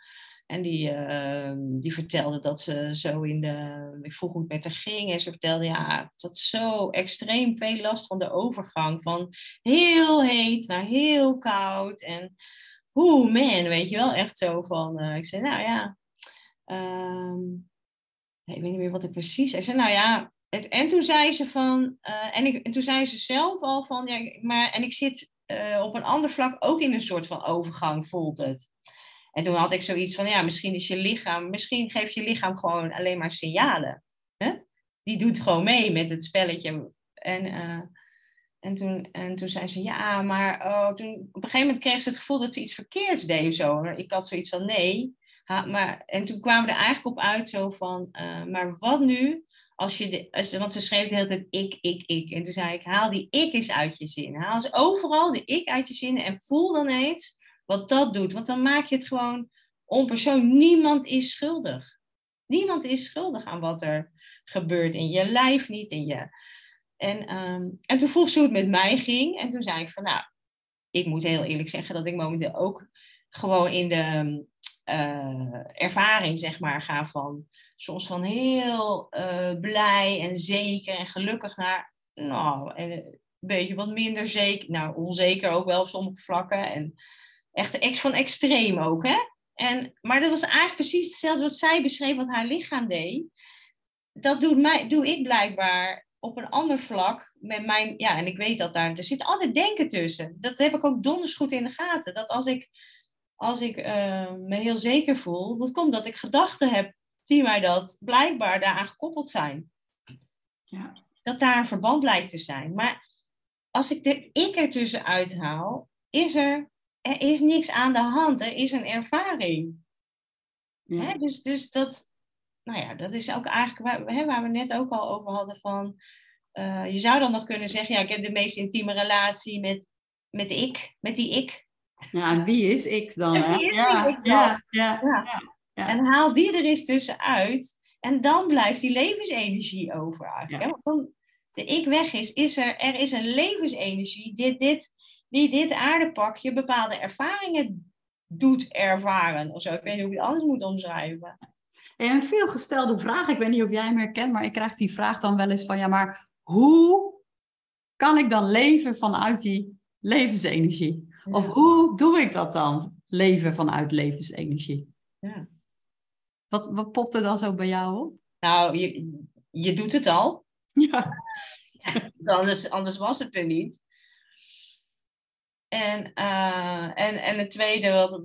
En 0.53 0.61
die, 0.61 0.89
eh, 0.89 1.53
die 1.57 1.93
vertelde 1.93 2.39
dat 2.39 2.61
ze 2.61 2.95
zo 2.95 3.21
in 3.21 3.41
de... 3.41 3.99
Ik 4.01 4.13
vroeg 4.13 4.31
hoe 4.31 4.41
het 4.41 4.51
met 4.51 4.63
haar 4.63 4.73
ging. 4.73 5.11
En 5.11 5.19
ze 5.19 5.29
vertelde, 5.29 5.65
ja, 5.65 6.01
het 6.11 6.21
had 6.21 6.37
zo 6.37 6.89
extreem 6.89 7.57
veel 7.57 7.75
last 7.81 8.07
van 8.07 8.19
de 8.19 8.31
overgang. 8.31 9.03
Van 9.03 9.29
heel 9.61 10.23
heet 10.23 10.67
naar 10.67 10.83
heel 10.83 11.37
koud. 11.37 12.01
En 12.01 12.35
hoe 12.91 13.31
man, 13.31 13.63
weet 13.63 13.89
je 13.89 13.95
wel, 13.95 14.13
echt 14.13 14.37
zo 14.37 14.61
van... 14.61 14.99
eh, 14.99 15.15
ik 15.15 15.25
zei, 15.25 15.41
nou 15.41 15.61
ja... 15.61 15.97
ehm, 16.65 17.41
ik 18.55 18.61
weet 18.61 18.71
niet 18.71 18.77
meer 18.79 18.91
wat 18.91 19.03
ik 19.03 19.11
precies. 19.11 19.53
Ik 19.53 19.63
zei, 19.63 19.77
nou 19.77 19.91
ja, 19.91 20.31
het- 20.49 20.67
en 20.67 20.87
toen 20.87 21.01
zei 21.01 21.31
ze 21.31 21.45
van, 21.45 21.97
eh, 22.01 22.37
en, 22.37 22.45
ik, 22.45 22.65
en 22.65 22.71
toen 22.71 22.83
zei 22.83 23.05
ze 23.05 23.17
zelf 23.17 23.61
al 23.61 23.85
van, 23.85 24.07
ja, 24.07 24.39
maar, 24.41 24.69
en 24.69 24.83
ik 24.83 24.93
zit 24.93 25.31
eh, 25.45 25.81
op 25.83 25.95
een 25.95 26.03
ander 26.03 26.29
vlak 26.29 26.55
ook 26.59 26.81
in 26.81 26.93
een 26.93 27.01
soort 27.01 27.27
van 27.27 27.43
overgang, 27.43 28.07
voelt 28.07 28.37
het. 28.37 28.71
En 29.33 29.43
toen 29.43 29.55
had 29.55 29.73
ik 29.73 29.81
zoiets 29.81 30.15
van, 30.15 30.27
ja, 30.27 30.41
misschien 30.41 30.73
is 30.73 30.87
je 30.87 30.97
lichaam, 30.97 31.49
misschien 31.49 31.91
geeft 31.91 32.13
je 32.13 32.23
lichaam 32.23 32.55
gewoon 32.55 32.93
alleen 32.93 33.17
maar 33.17 33.31
signalen. 33.31 34.03
Hè? 34.37 34.53
Die 35.03 35.17
doet 35.17 35.39
gewoon 35.39 35.63
mee 35.63 35.91
met 35.91 36.09
het 36.09 36.23
spelletje. 36.23 36.91
En, 37.13 37.45
eh, 37.45 37.81
en, 38.59 38.75
toen, 38.75 39.07
en 39.11 39.35
toen 39.35 39.47
zei 39.47 39.67
ze, 39.67 39.81
ja, 39.81 40.21
maar 40.21 40.65
oh, 40.65 40.93
toen, 40.93 41.29
op 41.31 41.43
een 41.43 41.49
gegeven 41.49 41.67
moment 41.67 41.83
kreeg 41.83 42.01
ze 42.01 42.09
het 42.09 42.17
gevoel 42.17 42.39
dat 42.39 42.53
ze 42.53 42.59
iets 42.59 42.73
verkeerds 42.73 43.23
deed 43.23 43.55
zo. 43.55 43.83
Ik 43.83 44.11
had 44.11 44.27
zoiets 44.27 44.49
van, 44.49 44.65
nee. 44.65 45.15
Maar, 45.47 46.03
en 46.05 46.25
toen 46.25 46.39
kwamen 46.39 46.65
we 46.65 46.71
er 46.71 46.77
eigenlijk 46.77 47.17
op 47.17 47.23
uit 47.23 47.49
zo 47.49 47.69
van, 47.69 48.09
eh, 48.11 48.43
maar 48.43 48.77
wat 48.79 48.99
nu 48.99 49.45
als 49.75 49.97
je 49.97 50.09
de, 50.09 50.27
als, 50.31 50.57
want 50.57 50.73
ze 50.73 50.79
schreef 50.79 51.09
de 51.09 51.15
hele 51.15 51.27
tijd 51.27 51.47
ik, 51.49 51.77
ik, 51.81 52.03
ik. 52.05 52.31
En 52.31 52.43
toen 52.43 52.53
zei 52.53 52.73
ik, 52.73 52.83
haal 52.83 53.09
die 53.09 53.27
ik 53.29 53.53
eens 53.53 53.71
uit 53.71 53.97
je 53.97 54.07
zin. 54.07 54.35
Haal 54.35 54.55
eens 54.55 54.73
overal 54.73 55.31
de 55.31 55.41
ik 55.45 55.67
uit 55.67 55.87
je 55.87 55.93
zin 55.93 56.17
en 56.17 56.39
voel 56.39 56.73
dan 56.73 56.87
eens 56.87 57.37
wat 57.65 57.89
dat 57.89 58.13
doet. 58.13 58.33
Want 58.33 58.47
dan 58.47 58.61
maak 58.61 58.85
je 58.85 58.95
het 58.95 59.07
gewoon 59.07 59.49
onpersoon. 59.85 60.57
Niemand 60.57 61.05
is 61.05 61.31
schuldig. 61.31 61.97
Niemand 62.45 62.83
is 62.83 63.05
schuldig 63.05 63.43
aan 63.43 63.59
wat 63.59 63.81
er 63.81 64.11
gebeurt 64.43 64.95
in 64.95 65.09
je 65.09 65.31
lijf, 65.31 65.69
niet 65.69 65.91
in 65.91 66.05
je. 66.05 66.27
En, 66.97 67.27
ehm, 67.27 67.69
en 67.81 67.97
toen 67.97 68.09
vroeg 68.09 68.29
ze 68.29 68.39
hoe 68.39 68.47
het 68.47 68.57
met 68.57 68.69
mij 68.69 68.97
ging. 68.97 69.39
En 69.39 69.49
toen 69.49 69.61
zei 69.61 69.81
ik 69.81 69.89
van, 69.89 70.03
nou, 70.03 70.21
ik 70.89 71.05
moet 71.05 71.23
heel 71.23 71.43
eerlijk 71.43 71.69
zeggen 71.69 71.95
dat 71.95 72.07
ik 72.07 72.15
momenteel 72.15 72.55
ook 72.55 72.87
gewoon 73.29 73.71
in 73.71 73.89
de 73.89 74.45
uh, 74.89 75.83
ervaring, 75.83 76.39
zeg 76.39 76.59
maar, 76.59 76.81
ga 76.81 77.05
van 77.05 77.47
soms 77.75 78.07
van 78.07 78.23
heel 78.23 79.07
uh, 79.17 79.59
blij 79.59 80.19
en 80.21 80.37
zeker 80.37 80.95
en 80.95 81.07
gelukkig 81.07 81.57
naar, 81.57 81.93
nou, 82.13 82.71
een 82.75 83.19
beetje 83.39 83.75
wat 83.75 83.89
minder 83.89 84.29
zeker, 84.29 84.71
nou, 84.71 84.95
onzeker 84.95 85.51
ook 85.51 85.65
wel 85.65 85.81
op 85.81 85.87
sommige 85.87 86.23
vlakken. 86.23 86.71
En 86.71 86.93
echt 87.53 87.77
ex 87.77 87.99
van 87.99 88.13
extreem 88.13 88.77
ook, 88.77 89.07
hè. 89.07 89.17
En, 89.53 89.93
maar 90.01 90.19
dat 90.19 90.29
was 90.29 90.41
eigenlijk 90.41 90.75
precies 90.75 91.05
hetzelfde 91.05 91.41
wat 91.41 91.55
zij 91.55 91.81
beschreef, 91.81 92.15
wat 92.15 92.33
haar 92.33 92.45
lichaam 92.45 92.87
deed. 92.87 93.23
Dat 94.13 94.41
doet 94.41 94.57
mij, 94.57 94.87
doe 94.87 95.07
ik 95.07 95.23
blijkbaar 95.23 96.07
op 96.19 96.37
een 96.37 96.49
ander 96.49 96.79
vlak 96.79 97.33
met 97.39 97.65
mijn, 97.65 97.93
ja, 97.97 98.17
en 98.17 98.27
ik 98.27 98.37
weet 98.37 98.57
dat 98.57 98.73
daar, 98.73 98.93
er 98.95 99.03
zit 99.03 99.23
altijd 99.23 99.53
denken 99.53 99.89
tussen. 99.89 100.37
Dat 100.39 100.57
heb 100.57 100.73
ik 100.73 100.83
ook 100.83 101.03
donders 101.03 101.35
goed 101.35 101.51
in 101.51 101.63
de 101.63 101.69
gaten. 101.69 102.13
Dat 102.13 102.27
als 102.27 102.45
ik, 102.45 102.69
als 103.35 103.61
ik 103.61 103.77
uh, 103.77 104.33
me 104.33 104.55
heel 104.55 104.77
zeker 104.77 105.17
voel, 105.17 105.57
dat 105.57 105.71
komt 105.71 105.91
dat 105.91 106.07
ik 106.07 106.15
gedachten 106.15 106.69
heb 106.69 106.93
die 107.25 107.43
mij 107.43 107.59
dat 107.59 107.97
blijkbaar 107.99 108.59
daaraan 108.59 108.87
gekoppeld 108.87 109.29
zijn. 109.29 109.71
Ja. 110.63 111.03
Dat 111.21 111.39
daar 111.39 111.57
een 111.57 111.65
verband 111.65 112.03
lijkt 112.03 112.29
te 112.29 112.37
zijn. 112.37 112.73
Maar 112.73 113.07
als 113.71 113.91
ik 113.91 114.03
de 114.03 114.29
ik 114.31 114.55
ertussen 114.55 115.05
uithaal, 115.05 115.89
is 116.09 116.35
er, 116.35 116.71
er 117.03 117.21
is 117.21 117.39
niks 117.39 117.71
aan 117.71 117.93
de 117.93 117.99
hand. 117.99 118.41
Er 118.41 118.53
is 118.53 118.71
een 118.71 118.85
ervaring. 118.85 119.75
Ja. 120.83 121.01
Hè? 121.01 121.17
Dus, 121.17 121.41
dus 121.41 121.71
dat, 121.71 122.07
nou 122.63 122.79
ja, 122.79 122.93
dat 122.93 123.13
is 123.13 123.33
ook 123.35 123.45
eigenlijk 123.45 123.87
waar, 123.87 124.15
hè, 124.15 124.25
waar 124.25 124.41
we 124.41 124.49
net 124.49 124.73
ook 124.73 124.91
al 124.91 125.09
over 125.09 125.31
hadden 125.31 125.57
van... 125.59 125.95
Uh, 126.53 126.91
je 126.91 126.99
zou 126.99 127.19
dan 127.19 127.31
nog 127.31 127.43
kunnen 127.43 127.69
zeggen, 127.69 127.95
ja, 127.95 128.01
ik 128.01 128.09
heb 128.09 128.23
de 128.23 128.31
meest 128.31 128.57
intieme 128.57 128.93
relatie 128.93 129.59
met, 129.59 129.87
met 130.29 130.51
ik, 130.51 130.95
met 130.99 131.15
die 131.15 131.37
ik. 131.37 131.67
Ja, 132.11 132.31
en 132.31 132.43
wie 132.43 132.67
is 132.67 132.85
ik 132.85 133.15
dan? 133.15 133.35
Hè? 133.35 133.57
Wie 133.57 133.69
is 133.69 133.75
ja, 133.75 134.07
ik 134.07 134.15
dan? 134.15 134.35
Ja, 134.35 134.63
ja, 134.69 134.99
ja, 135.73 135.87
En 135.87 136.05
haal 136.05 136.33
die 136.33 136.57
er 136.57 136.63
eens 136.63 136.85
tussenuit. 136.85 137.77
En 137.99 138.21
dan 138.21 138.47
blijft 138.47 138.81
die 138.81 138.91
levensenergie 138.91 139.93
over 139.93 140.25
eigenlijk. 140.25 140.71
Want 140.71 140.83
dan 140.83 141.13
de 141.53 141.65
ik 141.65 141.85
weg 141.85 142.13
is, 142.13 142.33
is 142.33 142.57
er, 142.57 142.77
er 142.77 142.95
is 142.95 143.11
een 143.11 143.27
levensenergie 143.27 144.33
die 144.33 144.55
dit, 144.55 144.91
die 145.33 145.49
dit 145.49 145.71
aardepakje 145.73 146.53
bepaalde 146.53 146.95
ervaringen 146.95 147.93
doet 148.27 148.73
ervaren. 148.73 149.51
Of 149.51 149.61
zo. 149.61 149.73
Ik 149.73 149.83
weet 149.83 149.93
niet 149.93 150.03
hoe 150.03 150.11
ik 150.11 150.17
het 150.17 150.27
anders 150.27 150.45
moet 150.45 150.63
omschrijven. 150.63 151.37
En 151.97 152.11
een 152.11 152.23
veelgestelde 152.23 152.97
vraag, 152.99 153.27
ik 153.27 153.37
weet 153.37 153.49
niet 153.49 153.63
of 153.63 153.69
jij 153.69 153.83
hem 153.83 153.97
herkent, 153.97 154.33
maar 154.33 154.43
ik 154.43 154.53
krijg 154.53 154.73
die 154.73 154.93
vraag 154.93 155.19
dan 155.19 155.35
wel 155.35 155.49
eens 155.49 155.65
van, 155.65 155.77
ja, 155.77 155.87
maar 155.87 156.29
hoe 156.41 157.13
kan 157.95 158.17
ik 158.17 158.29
dan 158.29 158.51
leven 158.51 158.95
vanuit 158.95 159.41
die 159.41 159.79
levensenergie? 159.99 161.07
Of 161.31 161.47
hoe 161.47 161.97
doe 161.97 162.19
ik 162.19 162.31
dat 162.31 162.53
dan, 162.53 163.01
leven 163.07 163.55
vanuit 163.55 163.91
levensenergie? 163.91 164.93
Ja. 165.19 165.47
Wat, 166.47 166.69
wat 166.71 166.91
popt 166.91 167.13
er 167.13 167.21
dan 167.21 167.37
zo 167.37 167.53
bij 167.53 167.67
jou 167.67 168.05
op? 168.05 168.13
Nou, 168.39 168.77
je, 168.77 169.17
je 169.49 169.73
doet 169.73 169.91
het 169.91 170.07
al. 170.07 170.45
Ja. 170.71 171.07
anders, 172.25 172.69
anders 172.69 172.97
was 172.97 173.19
het 173.19 173.35
er 173.35 173.45
niet. 173.45 173.81
En, 175.73 176.11
uh, 176.15 176.85
en, 176.95 177.21
en 177.23 177.37
het 177.37 177.51
tweede 177.51 177.91
wat, 177.91 178.21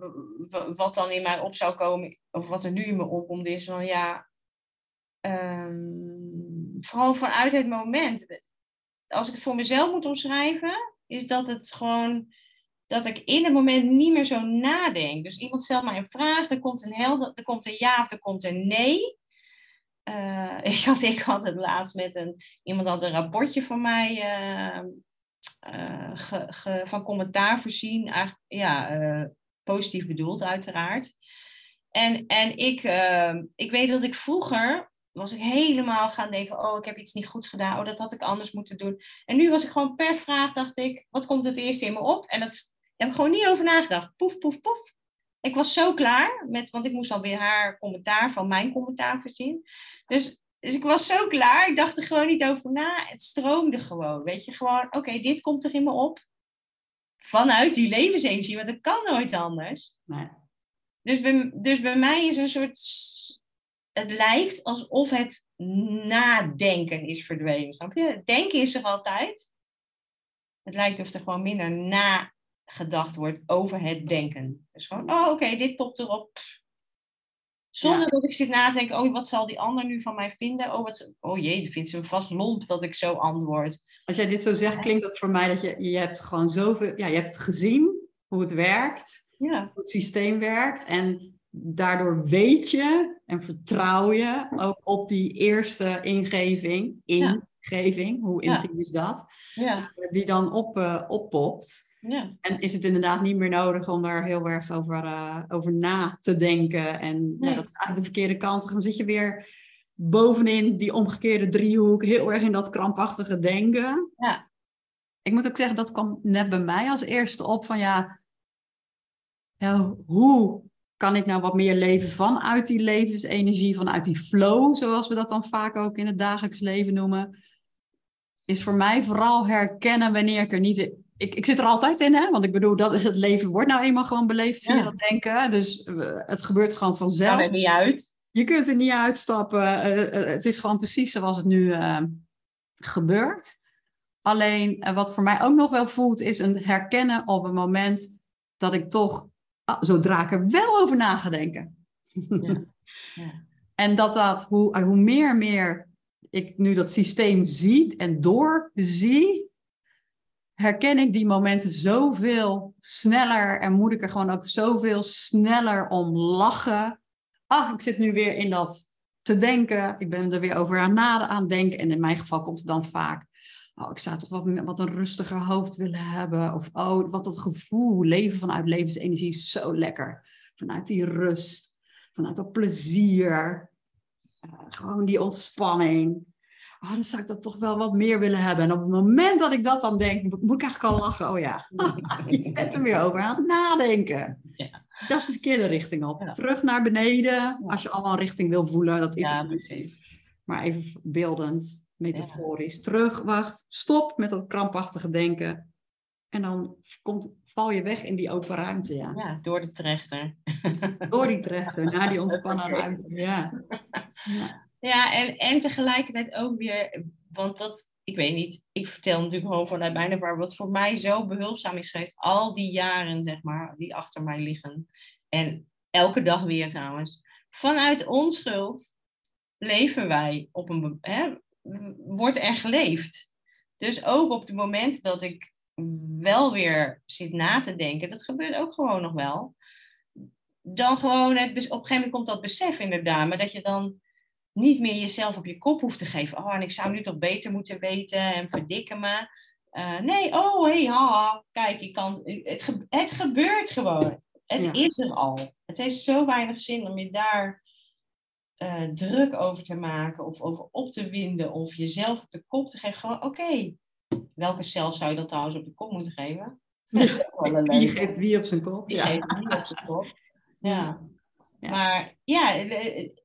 wat 0.76 0.94
dan 0.94 1.11
in 1.11 1.22
mij 1.22 1.40
op 1.40 1.54
zou 1.54 1.74
komen, 1.74 2.18
of 2.30 2.48
wat 2.48 2.64
er 2.64 2.72
nu 2.72 2.84
in 2.84 2.96
me 2.96 3.04
opkomt, 3.04 3.46
is 3.46 3.64
van 3.64 3.87
ja, 3.87 4.28
um, 5.20 6.76
vooral 6.80 7.14
vanuit 7.14 7.52
het 7.52 7.68
moment. 7.68 8.42
Als 9.06 9.28
ik 9.28 9.34
het 9.34 9.42
voor 9.42 9.54
mezelf 9.54 9.90
moet 9.90 10.06
omschrijven, 10.06 10.94
is 11.06 11.26
dat 11.26 11.48
het 11.48 11.72
gewoon 11.72 12.32
dat 12.87 13.06
ik 13.06 13.18
in 13.18 13.44
het 13.44 13.52
moment 13.52 13.90
niet 13.90 14.12
meer 14.12 14.24
zo 14.24 14.40
nadenk. 14.40 15.24
Dus 15.24 15.38
iemand 15.38 15.62
stelt 15.62 15.84
mij 15.84 15.96
een 15.96 16.08
vraag, 16.08 16.50
er 16.50 16.61
komt 16.61 16.84
een, 16.84 16.94
helder, 16.94 17.32
er 17.34 17.42
komt 17.42 17.66
een 17.66 17.76
ja 17.78 18.00
of 18.00 18.11
er 18.11 18.18
komt 18.18 18.44
een 18.44 18.66
nee. 18.66 19.18
Uh, 20.04 20.58
ik, 20.72 20.84
had, 20.84 21.02
ik 21.02 21.20
had 21.20 21.44
het 21.44 21.56
laatst 21.56 21.94
met 21.94 22.16
een, 22.16 22.37
iemand 22.62 22.88
had 22.88 23.02
een 23.02 23.12
rapportje 23.12 23.62
van 23.62 23.80
mij 23.80 24.16
uh, 24.16 24.90
ge, 26.14 26.80
van 26.84 27.02
commentaar 27.02 27.61
voorzien. 27.61 28.06
Eigenlijk, 28.06 28.44
ja, 28.46 29.30
positief 29.62 30.06
bedoeld 30.06 30.42
uiteraard. 30.42 31.14
En, 31.90 32.26
en 32.26 32.56
ik, 32.56 32.82
ik 33.54 33.70
weet 33.70 33.88
dat 33.88 34.02
ik 34.02 34.14
vroeger 34.14 34.90
was 35.18 35.32
ik 35.32 35.40
helemaal 35.40 36.11
gaan 36.11 36.30
denken, 36.30 36.58
oh, 36.58 36.78
ik 36.78 36.84
heb 36.84 36.98
iets 36.98 37.12
niet 37.12 37.26
goed 37.26 37.46
gedaan, 37.46 37.78
oh, 37.78 37.84
dat 37.84 37.98
had 37.98 38.12
ik 38.12 38.22
anders 38.22 38.52
moeten 38.52 38.76
doen. 38.76 39.00
En 39.24 39.37
nu 39.37 39.50
was 39.50 39.64
ik 39.64 39.70
gewoon 39.70 39.94
per 39.94 40.14
vraag, 40.14 40.52
dacht 40.52 40.76
ik, 40.76 41.06
wat 41.11 41.26
komt 41.26 41.44
het 41.44 41.56
eerst 41.56 41.82
in 41.82 41.92
me 41.92 42.00
op? 42.00 42.26
En 42.26 42.40
dat 42.40 42.72
heb 42.96 43.08
ik 43.08 43.14
gewoon 43.14 43.30
niet 43.30 43.46
over 43.46 43.64
nagedacht. 43.64 44.16
Poef, 44.16 44.38
poef, 44.38 44.61
poef. 44.61 44.92
Ik 45.40 45.54
was 45.54 45.72
zo 45.72 45.94
klaar, 45.94 46.46
met, 46.48 46.70
want 46.70 46.87
ik 46.87 46.92
moest 46.92 47.11
dan 47.11 47.20
weer 47.20 47.38
haar 47.38 47.78
commentaar 47.78 48.32
van 48.32 48.48
mijn 48.48 48.72
commentaar 48.72 49.20
voorzien. 49.20 49.68
Dus, 50.06 50.42
dus 50.59 50.75
ik 50.75 50.83
was 50.83 51.07
zo 51.07 51.27
klaar, 51.27 51.68
ik 51.68 51.77
dacht 51.77 51.97
er 51.97 52.05
gewoon 52.05 52.27
niet 52.27 52.44
over 52.44 52.73
na. 52.73 53.07
Het 53.07 53.23
stroomde 53.23 53.79
gewoon, 53.79 54.23
weet 54.23 54.44
je, 54.44 54.53
gewoon, 54.53 54.87
oké, 54.90 55.18
dit 55.18 55.40
komt 55.40 55.64
er 55.64 55.75
in 55.75 55.85
me 55.85 55.90
op. 55.90 56.27
Vanuit 57.16 57.75
die 57.75 57.88
levensenergie, 57.88 58.57
want 58.57 58.68
het 58.68 58.81
kan 58.81 59.05
nooit 59.05 59.33
anders. 59.33 59.94
Nee. 60.05 60.29
Dus, 61.03 61.21
bij, 61.21 61.51
dus 61.55 61.81
bij 61.81 61.99
mij 61.99 62.27
is 62.27 62.37
een 62.37 62.49
soort 62.49 62.79
het 63.99 64.11
lijkt 64.11 64.64
alsof 64.64 65.11
het 65.11 65.44
nadenken 66.07 67.07
is 67.07 67.27
verdwenen. 67.27 67.73
Snap 67.73 67.92
je? 67.92 68.23
Denken 68.25 68.61
is 68.61 68.75
er 68.75 68.83
altijd. 68.83 69.53
Het 70.62 70.75
lijkt 70.75 71.01
of 71.01 71.12
er 71.12 71.21
gewoon 71.21 71.42
minder 71.42 71.71
nagedacht 71.71 73.16
wordt 73.16 73.42
over 73.47 73.81
het 73.81 74.09
denken. 74.09 74.68
Dus 74.73 74.87
gewoon, 74.87 75.11
oh 75.11 75.29
oké, 75.29 75.57
dit 75.57 75.77
popt 75.77 75.99
erop. 75.99 76.38
Zonder 77.70 78.09
dat 78.09 78.24
ik 78.24 78.33
zit 78.33 78.48
na 78.48 78.70
te 78.70 78.78
denken, 78.78 78.98
oh 78.98 79.12
wat 79.12 79.28
zal 79.28 79.46
die 79.46 79.61
ander 79.61 79.85
nu 79.85 80.00
van 80.00 80.14
mij 80.14 80.31
vinden? 80.31 80.72
Oh, 80.72 80.85
wat, 80.85 81.12
oh 81.20 81.38
jee, 81.38 81.61
die 81.61 81.72
vindt 81.72 81.88
ze 81.88 82.04
vast 82.04 82.31
lomp 82.31 82.66
dat 82.66 82.83
ik 82.83 82.94
zo 82.94 83.12
antwoord. 83.12 83.78
Als 84.04 84.16
jij 84.16 84.26
dit 84.26 84.42
zo 84.42 84.52
zegt, 84.52 84.78
klinkt 84.78 85.02
dat 85.02 85.18
voor 85.18 85.31
mij 85.31 85.48
dat 85.48 85.61
je, 85.61 85.76
je 85.78 85.98
hebt 85.98 86.20
gewoon 86.20 86.48
zoveel, 86.48 86.92
ja, 86.96 87.07
je 87.07 87.14
hebt 87.14 87.38
gezien 87.38 88.09
hoe 88.26 88.40
het 88.40 88.52
werkt, 88.52 89.28
ja. 89.38 89.61
hoe 89.61 89.83
het 89.83 89.90
systeem 89.90 90.38
werkt. 90.38 90.85
En 90.85 91.38
daardoor 91.50 92.24
weet 92.24 92.70
je 92.70 93.20
en 93.26 93.42
vertrouw 93.42 94.12
je 94.12 94.48
ook 94.57 94.81
op 94.85 95.09
die 95.09 95.33
eerste 95.33 95.98
ingeving, 96.02 97.02
ingeving, 97.04 98.22
hoe 98.22 98.42
intiem 98.42 98.78
is 98.78 98.90
dat, 98.90 99.24
ja. 99.54 99.92
die 100.11 100.26
dan 100.26 100.52
op, 100.52 100.78
uh, 100.78 101.02
oppopt. 101.09 101.87
Ja. 102.00 102.37
En 102.40 102.58
is 102.58 102.72
het 102.72 102.84
inderdaad 102.84 103.22
niet 103.22 103.37
meer 103.37 103.48
nodig 103.48 103.88
om 103.88 104.02
daar 104.02 104.24
heel 104.24 104.48
erg 104.48 104.70
over, 104.70 105.04
uh, 105.04 105.42
over 105.48 105.72
na 105.72 106.18
te 106.20 106.37
denken. 106.37 107.00
En 107.00 107.37
ja, 107.40 107.54
dat 107.54 107.66
is 107.66 107.72
eigenlijk 107.72 107.96
de 107.96 108.02
verkeerde 108.02 108.37
kant. 108.37 108.68
Dan 108.68 108.80
zit 108.80 108.96
je 108.96 109.04
weer 109.04 109.48
bovenin 109.94 110.76
die 110.76 110.94
omgekeerde 110.94 111.48
driehoek, 111.48 112.04
heel 112.04 112.32
erg 112.32 112.42
in 112.42 112.52
dat 112.52 112.70
krampachtige 112.70 113.38
denken. 113.38 114.11
Ja. 114.16 114.50
Ik 115.22 115.32
moet 115.32 115.46
ook 115.46 115.56
zeggen, 115.56 115.76
dat 115.76 115.92
kwam 115.92 116.18
net 116.22 116.48
bij 116.48 116.61
mij 116.61 116.90
als 116.90 117.02
eerste 117.02 117.46
op 117.46 117.64
van 117.64 117.78
ja, 117.78 118.20
ja 119.56 119.94
hoe 120.06 120.62
kan 120.96 121.16
ik 121.16 121.26
nou 121.26 121.40
wat 121.40 121.54
meer 121.54 121.74
leven 121.74 122.11
vanuit 122.11 122.66
die 122.66 122.80
levensenergie, 122.80 123.76
vanuit 123.76 124.04
die 124.04 124.18
flow, 124.18 124.74
zoals 124.76 125.08
we 125.08 125.14
dat 125.14 125.28
dan 125.28 125.44
vaak 125.44 125.76
ook 125.76 125.96
in 125.96 126.06
het 126.06 126.18
dagelijks 126.18 126.61
leven 126.61 126.94
noemen, 126.94 127.42
is 128.44 128.62
voor 128.62 128.74
mij 128.74 129.02
vooral 129.02 129.46
herkennen 129.46 130.12
wanneer 130.12 130.42
ik 130.42 130.52
er 130.52 130.61
niet. 130.61 130.92
Ik, 131.18 131.35
ik 131.35 131.44
zit 131.44 131.59
er 131.59 131.64
altijd 131.64 132.00
in, 132.00 132.14
hè? 132.14 132.31
want 132.31 132.44
ik 132.44 132.52
bedoel, 132.52 132.76
dat, 132.76 133.02
het 133.02 133.16
leven 133.16 133.48
wordt 133.48 133.68
nou 133.68 133.83
eenmaal 133.83 134.04
gewoon 134.04 134.26
beleefd 134.26 134.62
via 134.62 134.83
dat 134.83 134.98
denken. 135.09 135.50
Dus 135.50 135.87
uh, 135.87 136.20
het 136.26 136.42
gebeurt 136.42 136.74
gewoon 136.74 136.96
vanzelf. 136.96 137.37
Kan 137.37 137.46
er 137.46 137.50
niet 137.50 137.66
uit. 137.66 138.14
Je 138.31 138.44
kunt 138.44 138.68
er 138.68 138.76
niet 138.76 138.90
uitstappen. 138.90 139.62
Uh, 139.62 140.26
het 140.26 140.44
is 140.44 140.59
gewoon 140.59 140.78
precies 140.78 141.12
zoals 141.12 141.37
het 141.37 141.46
nu 141.46 141.74
gebeurt. 142.76 143.59
Alleen 144.22 144.85
wat 144.94 145.14
voor 145.14 145.22
mij 145.22 145.42
ook 145.42 145.54
nog 145.54 145.70
wel 145.70 145.87
voelt, 145.87 146.20
is 146.20 146.38
een 146.38 146.64
herkennen 146.64 147.28
op 147.28 147.44
een 147.44 147.54
moment 147.54 148.16
dat 148.57 148.74
ik 148.74 148.90
toch 148.90 149.28
Ah, 149.68 149.76
zodra 149.81 150.22
ik 150.22 150.33
er 150.33 150.50
wel 150.50 150.78
over 150.78 150.96
na 150.96 151.16
ga 151.16 151.31
denken. 151.31 151.87
Ja. 152.12 152.61
Ja. 153.14 153.33
en 153.74 153.96
dat 153.96 154.14
dat, 154.14 154.44
hoe, 154.44 154.81
hoe 154.81 154.96
meer 154.96 155.28
en 155.28 155.38
meer 155.38 155.88
ik 156.31 156.59
nu 156.59 156.74
dat 156.74 156.92
systeem 156.92 157.44
zie 157.44 157.96
en 157.96 158.20
doorzie, 158.20 159.47
herken 160.61 160.99
ik 160.99 161.12
die 161.12 161.27
momenten 161.27 161.71
zoveel 161.71 162.75
sneller 162.81 163.61
en 163.61 163.73
moet 163.73 163.92
ik 163.92 164.03
er 164.03 164.09
gewoon 164.09 164.31
ook 164.31 164.47
zoveel 164.47 165.03
sneller 165.03 165.88
om 165.88 166.16
lachen. 166.16 167.01
Ach, 167.47 167.73
ik 167.73 167.81
zit 167.81 167.99
nu 167.99 168.12
weer 168.12 168.35
in 168.35 168.51
dat 168.51 168.90
te 169.23 169.38
denken. 169.38 169.94
Ik 169.99 170.11
ben 170.11 170.33
er 170.33 170.40
weer 170.40 170.55
over 170.55 170.79
aan 170.79 170.94
naden 170.94 171.29
aan 171.29 171.49
denken. 171.49 171.79
En 171.79 171.90
in 171.90 172.01
mijn 172.01 172.18
geval 172.18 172.42
komt 172.42 172.59
het 172.59 172.66
dan 172.66 172.85
vaak. 172.85 173.27
Oh, 173.75 173.90
ik 173.90 173.99
zou 173.99 174.18
toch 174.18 174.29
wat, 174.29 174.44
wat 174.64 174.81
een 174.81 174.94
rustiger 174.94 175.38
hoofd 175.38 175.77
willen 175.77 176.11
hebben. 176.11 176.55
Of 176.55 176.71
oh, 176.73 177.11
wat 177.11 177.25
dat 177.25 177.38
gevoel, 177.38 178.05
leven 178.05 178.38
vanuit 178.38 178.68
levensenergie 178.68 179.29
is 179.29 179.51
zo 179.51 179.77
lekker. 179.77 180.29
Vanuit 180.55 180.87
die 180.87 181.05
rust, 181.05 181.75
vanuit 182.12 182.37
dat 182.37 182.53
plezier. 182.53 183.71
Uh, 184.47 184.53
gewoon 184.68 185.05
die 185.05 185.23
ontspanning. 185.23 186.27
Oh, 186.81 186.93
dan 186.93 187.05
zou 187.05 187.23
ik 187.23 187.29
dat 187.29 187.43
toch 187.43 187.57
wel 187.57 187.79
wat 187.79 187.93
meer 187.93 188.19
willen 188.19 188.43
hebben. 188.43 188.64
En 188.64 188.73
op 188.73 188.81
het 188.81 188.88
moment 188.88 189.38
dat 189.38 189.53
ik 189.53 189.64
dat 189.64 189.81
dan 189.81 189.97
denk, 189.97 190.23
moet 190.23 190.62
ik 190.62 190.62
eigenlijk 190.62 190.95
al 190.95 191.01
lachen. 191.01 191.31
Oh 191.31 191.38
ja, 191.38 191.71
je 192.27 192.53
bent 192.53 192.75
er 192.75 192.83
weer 192.83 193.01
over 193.01 193.21
aan 193.21 193.37
het 193.37 193.47
nadenken. 193.47 194.41
Ja. 194.53 194.87
Dat 195.09 195.19
is 195.19 195.27
de 195.27 195.33
verkeerde 195.33 195.67
richting 195.67 196.05
op. 196.05 196.31
Terug 196.33 196.62
naar 196.62 196.83
beneden, 196.83 197.64
als 197.67 197.83
je 197.83 197.91
allemaal 197.91 198.19
richting 198.19 198.49
wil 198.49 198.67
voelen. 198.67 199.01
Dat 199.01 199.17
is 199.17 199.29
ja, 199.29 199.45
precies. 199.45 200.21
Maar 200.45 200.62
even 200.62 201.01
beeldend, 201.03 201.85
metaforisch. 201.97 202.81
Terug, 202.81 203.23
wacht, 203.23 203.64
stop 203.69 204.19
met 204.19 204.31
dat 204.31 204.47
krampachtige 204.47 205.11
denken. 205.11 205.73
En 206.29 206.43
dan 206.43 206.77
komt, 207.03 207.31
val 207.45 207.71
je 207.71 207.83
weg 207.83 208.03
in 208.03 208.17
die 208.17 208.31
open 208.31 208.57
ruimte, 208.57 208.95
ja. 208.95 209.12
Ja, 209.17 209.38
door 209.43 209.61
de 209.61 209.73
trechter. 209.73 210.37
Door 211.09 211.27
die 211.27 211.38
trechter, 211.49 211.85
naar 211.85 212.09
die 212.09 212.23
ontspannen 212.23 212.69
ruimte, 212.69 213.14
ja. 213.14 213.64
ja. 214.25 214.67
Ja, 214.81 215.12
en, 215.12 215.37
en 215.37 215.61
tegelijkertijd 215.61 216.35
ook 216.35 216.59
weer, 216.59 217.05
want 217.33 217.59
dat, 217.59 217.88
ik 218.05 218.17
weet 218.17 218.35
niet, 218.35 218.62
ik 218.73 218.88
vertel 218.88 219.19
natuurlijk 219.21 219.51
gewoon 219.51 219.69
vanuit 219.69 219.93
mijn 219.93 220.11
ervaring, 220.11 220.38
wat 220.38 220.57
voor 220.57 220.71
mij 220.71 220.97
zo 220.97 221.27
behulpzaam 221.27 221.77
is 221.77 221.91
geweest, 221.91 222.12
al 222.17 222.55
die 222.55 222.73
jaren, 222.73 223.23
zeg 223.23 223.43
maar, 223.43 223.75
die 223.77 223.95
achter 223.95 224.23
mij 224.23 224.38
liggen. 224.38 224.88
En 225.29 225.69
elke 225.91 226.23
dag 226.23 226.43
weer 226.43 226.71
trouwens. 226.71 227.23
Vanuit 227.51 228.07
onschuld 228.07 228.97
leven 229.59 230.09
wij 230.09 230.49
op 230.53 230.71
een, 230.71 230.99
hè, 231.01 231.35
wordt 231.97 232.38
er 232.38 232.55
geleefd. 232.55 233.33
Dus 233.77 234.05
ook 234.05 234.31
op 234.31 234.47
het 234.47 234.57
moment 234.57 235.03
dat 235.03 235.23
ik 235.23 235.53
wel 236.19 236.53
weer 236.53 237.03
zit 237.05 237.33
na 237.33 237.61
te 237.61 237.77
denken, 237.77 238.09
dat 238.09 238.25
gebeurt 238.25 238.55
ook 238.55 238.73
gewoon 238.73 239.03
nog 239.03 239.12
wel. 239.12 239.55
Dan 240.62 240.99
gewoon, 240.99 241.37
het, 241.37 241.51
op 241.51 241.55
een 241.55 241.62
gegeven 241.62 241.95
moment 241.95 242.12
komt 242.12 242.27
dat 242.27 242.41
besef 242.41 242.79
inderdaad, 242.79 243.29
maar 243.29 243.38
dat 243.38 243.53
je 243.53 243.62
dan 243.62 244.01
niet 244.59 244.81
meer 244.81 244.94
jezelf 244.94 245.37
op 245.37 245.47
je 245.47 245.59
kop 245.59 245.81
hoeft 245.81 245.99
te 245.99 246.07
geven. 246.07 246.38
Oh, 246.38 246.55
en 246.55 246.62
ik 246.62 246.71
zou 246.71 246.90
nu 246.90 247.03
toch 247.03 247.18
beter 247.18 247.53
moeten 247.53 247.79
weten 247.79 248.35
en 248.35 248.51
verdikken 248.51 249.01
me. 249.01 249.29
Uh, 249.73 250.01
nee, 250.01 250.33
oh, 250.33 250.64
hé, 250.64 250.73
hey, 250.73 250.87
haha, 250.87 251.44
kijk, 251.53 251.81
ik 251.81 251.92
kan, 251.92 252.21
het, 252.25 252.75
het 252.88 253.11
gebeurt 253.11 253.71
gewoon. 253.71 254.23
Het 254.47 254.77
is 254.77 254.99
er 254.99 255.12
al. 255.12 255.38
Het 255.66 255.79
heeft 255.79 255.97
zo 255.97 256.27
weinig 256.27 256.59
zin 256.59 256.87
om 256.87 256.99
je 256.99 257.11
daar 257.11 257.62
uh, 258.59 258.83
druk 258.83 259.35
over 259.35 259.62
te 259.62 259.75
maken 259.75 260.27
of 260.27 260.40
over 260.40 260.68
op 260.71 260.90
te 260.92 261.09
winden 261.09 261.53
of 261.53 261.75
jezelf 261.75 262.23
op 262.23 262.31
de 262.31 262.44
kop 262.49 262.68
te 262.68 262.79
geven. 262.79 262.99
Gewoon, 262.99 263.23
oké, 263.23 263.75
welke 264.35 264.62
zelf 264.62 264.97
zou 264.97 265.11
je 265.11 265.16
dat 265.16 265.29
trouwens 265.29 265.57
op 265.57 265.64
de 265.64 265.75
kop 265.75 265.92
moeten 265.92 266.12
geven? 266.12 266.61
Wie 267.64 267.88
geeft 267.88 268.16
wie 268.16 268.38
op 268.38 268.44
zijn 268.44 268.62
kop? 268.62 268.87
Wie 268.87 268.97
ja. 268.97 269.05
geeft 269.05 269.35
wie 269.35 269.59
op 269.59 269.66
zijn 269.66 269.87
kop? 269.87 270.07
Ja. 270.61 271.01
Maar 271.61 272.16
ja, 272.25 272.53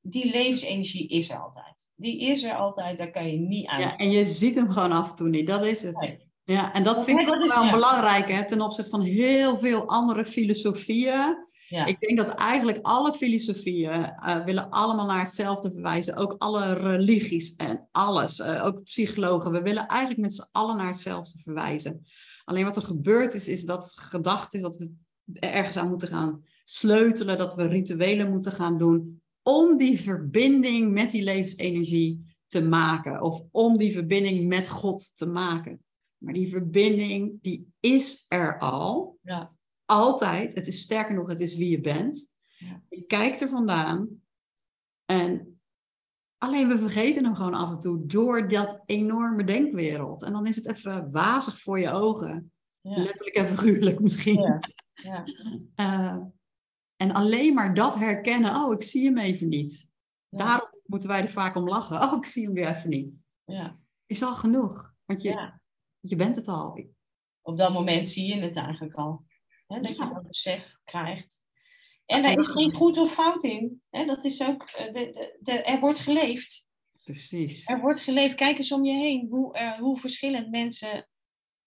die 0.02 0.32
levensenergie 0.32 1.08
is 1.08 1.30
er 1.30 1.38
altijd. 1.38 1.89
Die 1.96 2.22
is 2.22 2.43
er 2.43 2.56
altijd, 2.56 2.98
daar 2.98 3.12
kan 3.12 3.32
je 3.32 3.38
niet 3.38 3.67
uit. 3.67 3.84
Ja, 3.84 3.93
en 3.96 4.12
je 4.12 4.26
ziet 4.26 4.56
hem 4.56 4.72
gewoon 4.72 4.91
af 4.91 5.10
en 5.10 5.15
toe 5.15 5.30
niet, 5.30 5.48
dat 5.48 5.65
is 5.65 5.82
het. 5.82 6.17
Ja, 6.43 6.74
en 6.74 6.84
dat 6.84 7.04
vind 7.04 7.19
ik 7.19 7.30
ook 7.30 7.54
wel 7.54 7.72
belangrijk 7.72 8.32
hè, 8.32 8.46
ten 8.46 8.62
opzichte 8.62 8.89
van 8.89 9.02
heel 9.02 9.58
veel 9.58 9.88
andere 9.88 10.26
filosofieën. 10.26 11.52
Ja. 11.67 11.86
Ik 11.86 12.00
denk 12.00 12.17
dat 12.17 12.36
eigenlijk 12.36 12.80
alle 12.82 13.13
filosofieën 13.13 14.13
uh, 14.26 14.46
willen 14.46 14.69
allemaal 14.69 15.06
naar 15.06 15.22
hetzelfde 15.22 15.72
verwijzen. 15.72 16.15
Ook 16.15 16.36
alle 16.38 16.74
religies 16.74 17.56
en 17.56 17.88
alles. 17.91 18.39
Uh, 18.39 18.65
ook 18.65 18.84
psychologen. 18.84 19.52
We 19.52 19.62
willen 19.62 19.88
eigenlijk 19.88 20.22
met 20.22 20.36
z'n 20.36 20.50
allen 20.52 20.78
naar 20.78 20.88
hetzelfde 20.88 21.39
verwijzen. 21.43 22.06
Alleen 22.43 22.65
wat 22.65 22.76
er 22.76 22.84
gebeurd 22.84 23.34
is, 23.34 23.48
is 23.48 23.63
dat 23.63 23.93
gedacht 23.96 24.54
is 24.54 24.62
dat 24.62 24.78
we 24.78 24.93
ergens 25.33 25.77
aan 25.77 25.89
moeten 25.89 26.07
gaan 26.07 26.43
sleutelen, 26.63 27.38
dat 27.38 27.55
we 27.55 27.67
rituelen 27.67 28.29
moeten 28.29 28.51
gaan 28.51 28.77
doen 28.77 29.21
om 29.41 29.77
die 29.77 29.99
verbinding 29.99 30.91
met 30.91 31.12
die 31.12 31.23
levensenergie 31.23 32.36
te 32.47 32.63
maken 32.63 33.21
of 33.21 33.43
om 33.51 33.77
die 33.77 33.93
verbinding 33.93 34.47
met 34.47 34.69
God 34.69 35.17
te 35.17 35.25
maken. 35.25 35.83
Maar 36.17 36.33
die 36.33 36.49
verbinding, 36.49 37.41
die 37.41 37.67
is 37.79 38.25
er 38.27 38.59
al. 38.59 39.17
Ja. 39.21 39.51
Altijd. 39.86 40.55
Het 40.55 40.67
is 40.67 40.81
sterker 40.81 41.15
nog, 41.15 41.27
het 41.27 41.39
is 41.39 41.55
wie 41.55 41.69
je 41.69 41.81
bent. 41.81 42.31
Ja. 42.57 42.81
Je 42.89 43.01
kijkt 43.01 43.41
er 43.41 43.49
vandaan 43.49 44.21
en 45.05 45.59
alleen 46.38 46.67
we 46.67 46.77
vergeten 46.77 47.23
hem 47.23 47.36
gewoon 47.36 47.53
af 47.53 47.71
en 47.71 47.79
toe 47.79 48.05
door 48.05 48.47
dat 48.47 48.83
enorme 48.86 49.43
denkwereld. 49.43 50.23
En 50.23 50.31
dan 50.31 50.47
is 50.47 50.55
het 50.55 50.67
even 50.67 51.12
wazig 51.12 51.59
voor 51.59 51.79
je 51.79 51.89
ogen. 51.89 52.51
Ja. 52.81 52.97
Letterlijk 52.97 53.36
en 53.36 53.47
figuurlijk 53.47 53.99
misschien. 53.99 54.62
Ja. 55.04 55.24
Uh, 55.76 56.26
En 56.96 57.12
alleen 57.12 57.54
maar 57.54 57.74
dat 57.74 57.96
herkennen, 57.96 58.56
oh, 58.56 58.74
ik 58.74 58.84
zie 58.84 59.06
hem 59.06 59.18
even 59.18 59.50
niet. 59.50 59.92
Daarom 60.30 60.70
moeten 60.86 61.10
wij 61.10 61.22
er 61.22 61.30
vaak 61.30 61.56
om 61.56 61.70
lachen. 61.70 62.02
Oh, 62.02 62.18
ik 62.18 62.26
zie 62.26 62.46
hem 62.46 62.54
weer 62.54 62.68
even 62.68 62.89
niet. 62.89 63.13
Ja. 63.46 63.80
Is 64.06 64.24
al 64.24 64.36
genoeg. 64.36 64.94
Want 65.06 65.22
je, 65.22 65.52
je 66.00 66.16
bent 66.16 66.36
het 66.36 66.48
al. 66.48 66.86
Op 67.42 67.58
dat 67.58 67.74
moment 67.74 68.08
zie 68.08 68.36
je 68.36 68.42
het 68.42 68.56
eigenlijk 68.56 68.94
al. 68.94 69.26
Hè, 69.68 69.82
dat 69.82 69.98
je 69.98 70.10
dat 70.13 70.28
besef 70.28 70.78
krijgt. 70.84 71.44
En 72.06 72.22
daar 72.22 72.38
is 72.39 72.48
geen 72.48 72.74
goed 72.74 72.98
of 72.98 73.13
fout 73.13 73.44
in. 73.44 73.82
Hè, 73.89 74.06
dat 74.06 74.26
is 74.26 74.42
ook, 74.44 74.63
eh, 74.63 74.94
de, 74.94 75.38
de, 75.39 75.52
er 75.52 75.80
wordt 75.80 76.00
geleefd. 76.00 76.66
Precies. 77.04 77.68
Er 77.68 77.80
wordt 77.80 78.00
geleefd. 78.00 78.36
Kijk 78.36 78.58
eens 78.58 78.72
om 78.72 78.86
je 78.86 78.94
heen 78.94 79.28
hoe, 79.30 79.58
uh, 79.58 79.80
hoe 79.80 79.98
verschillend 79.98 80.50
mensen 80.50 81.08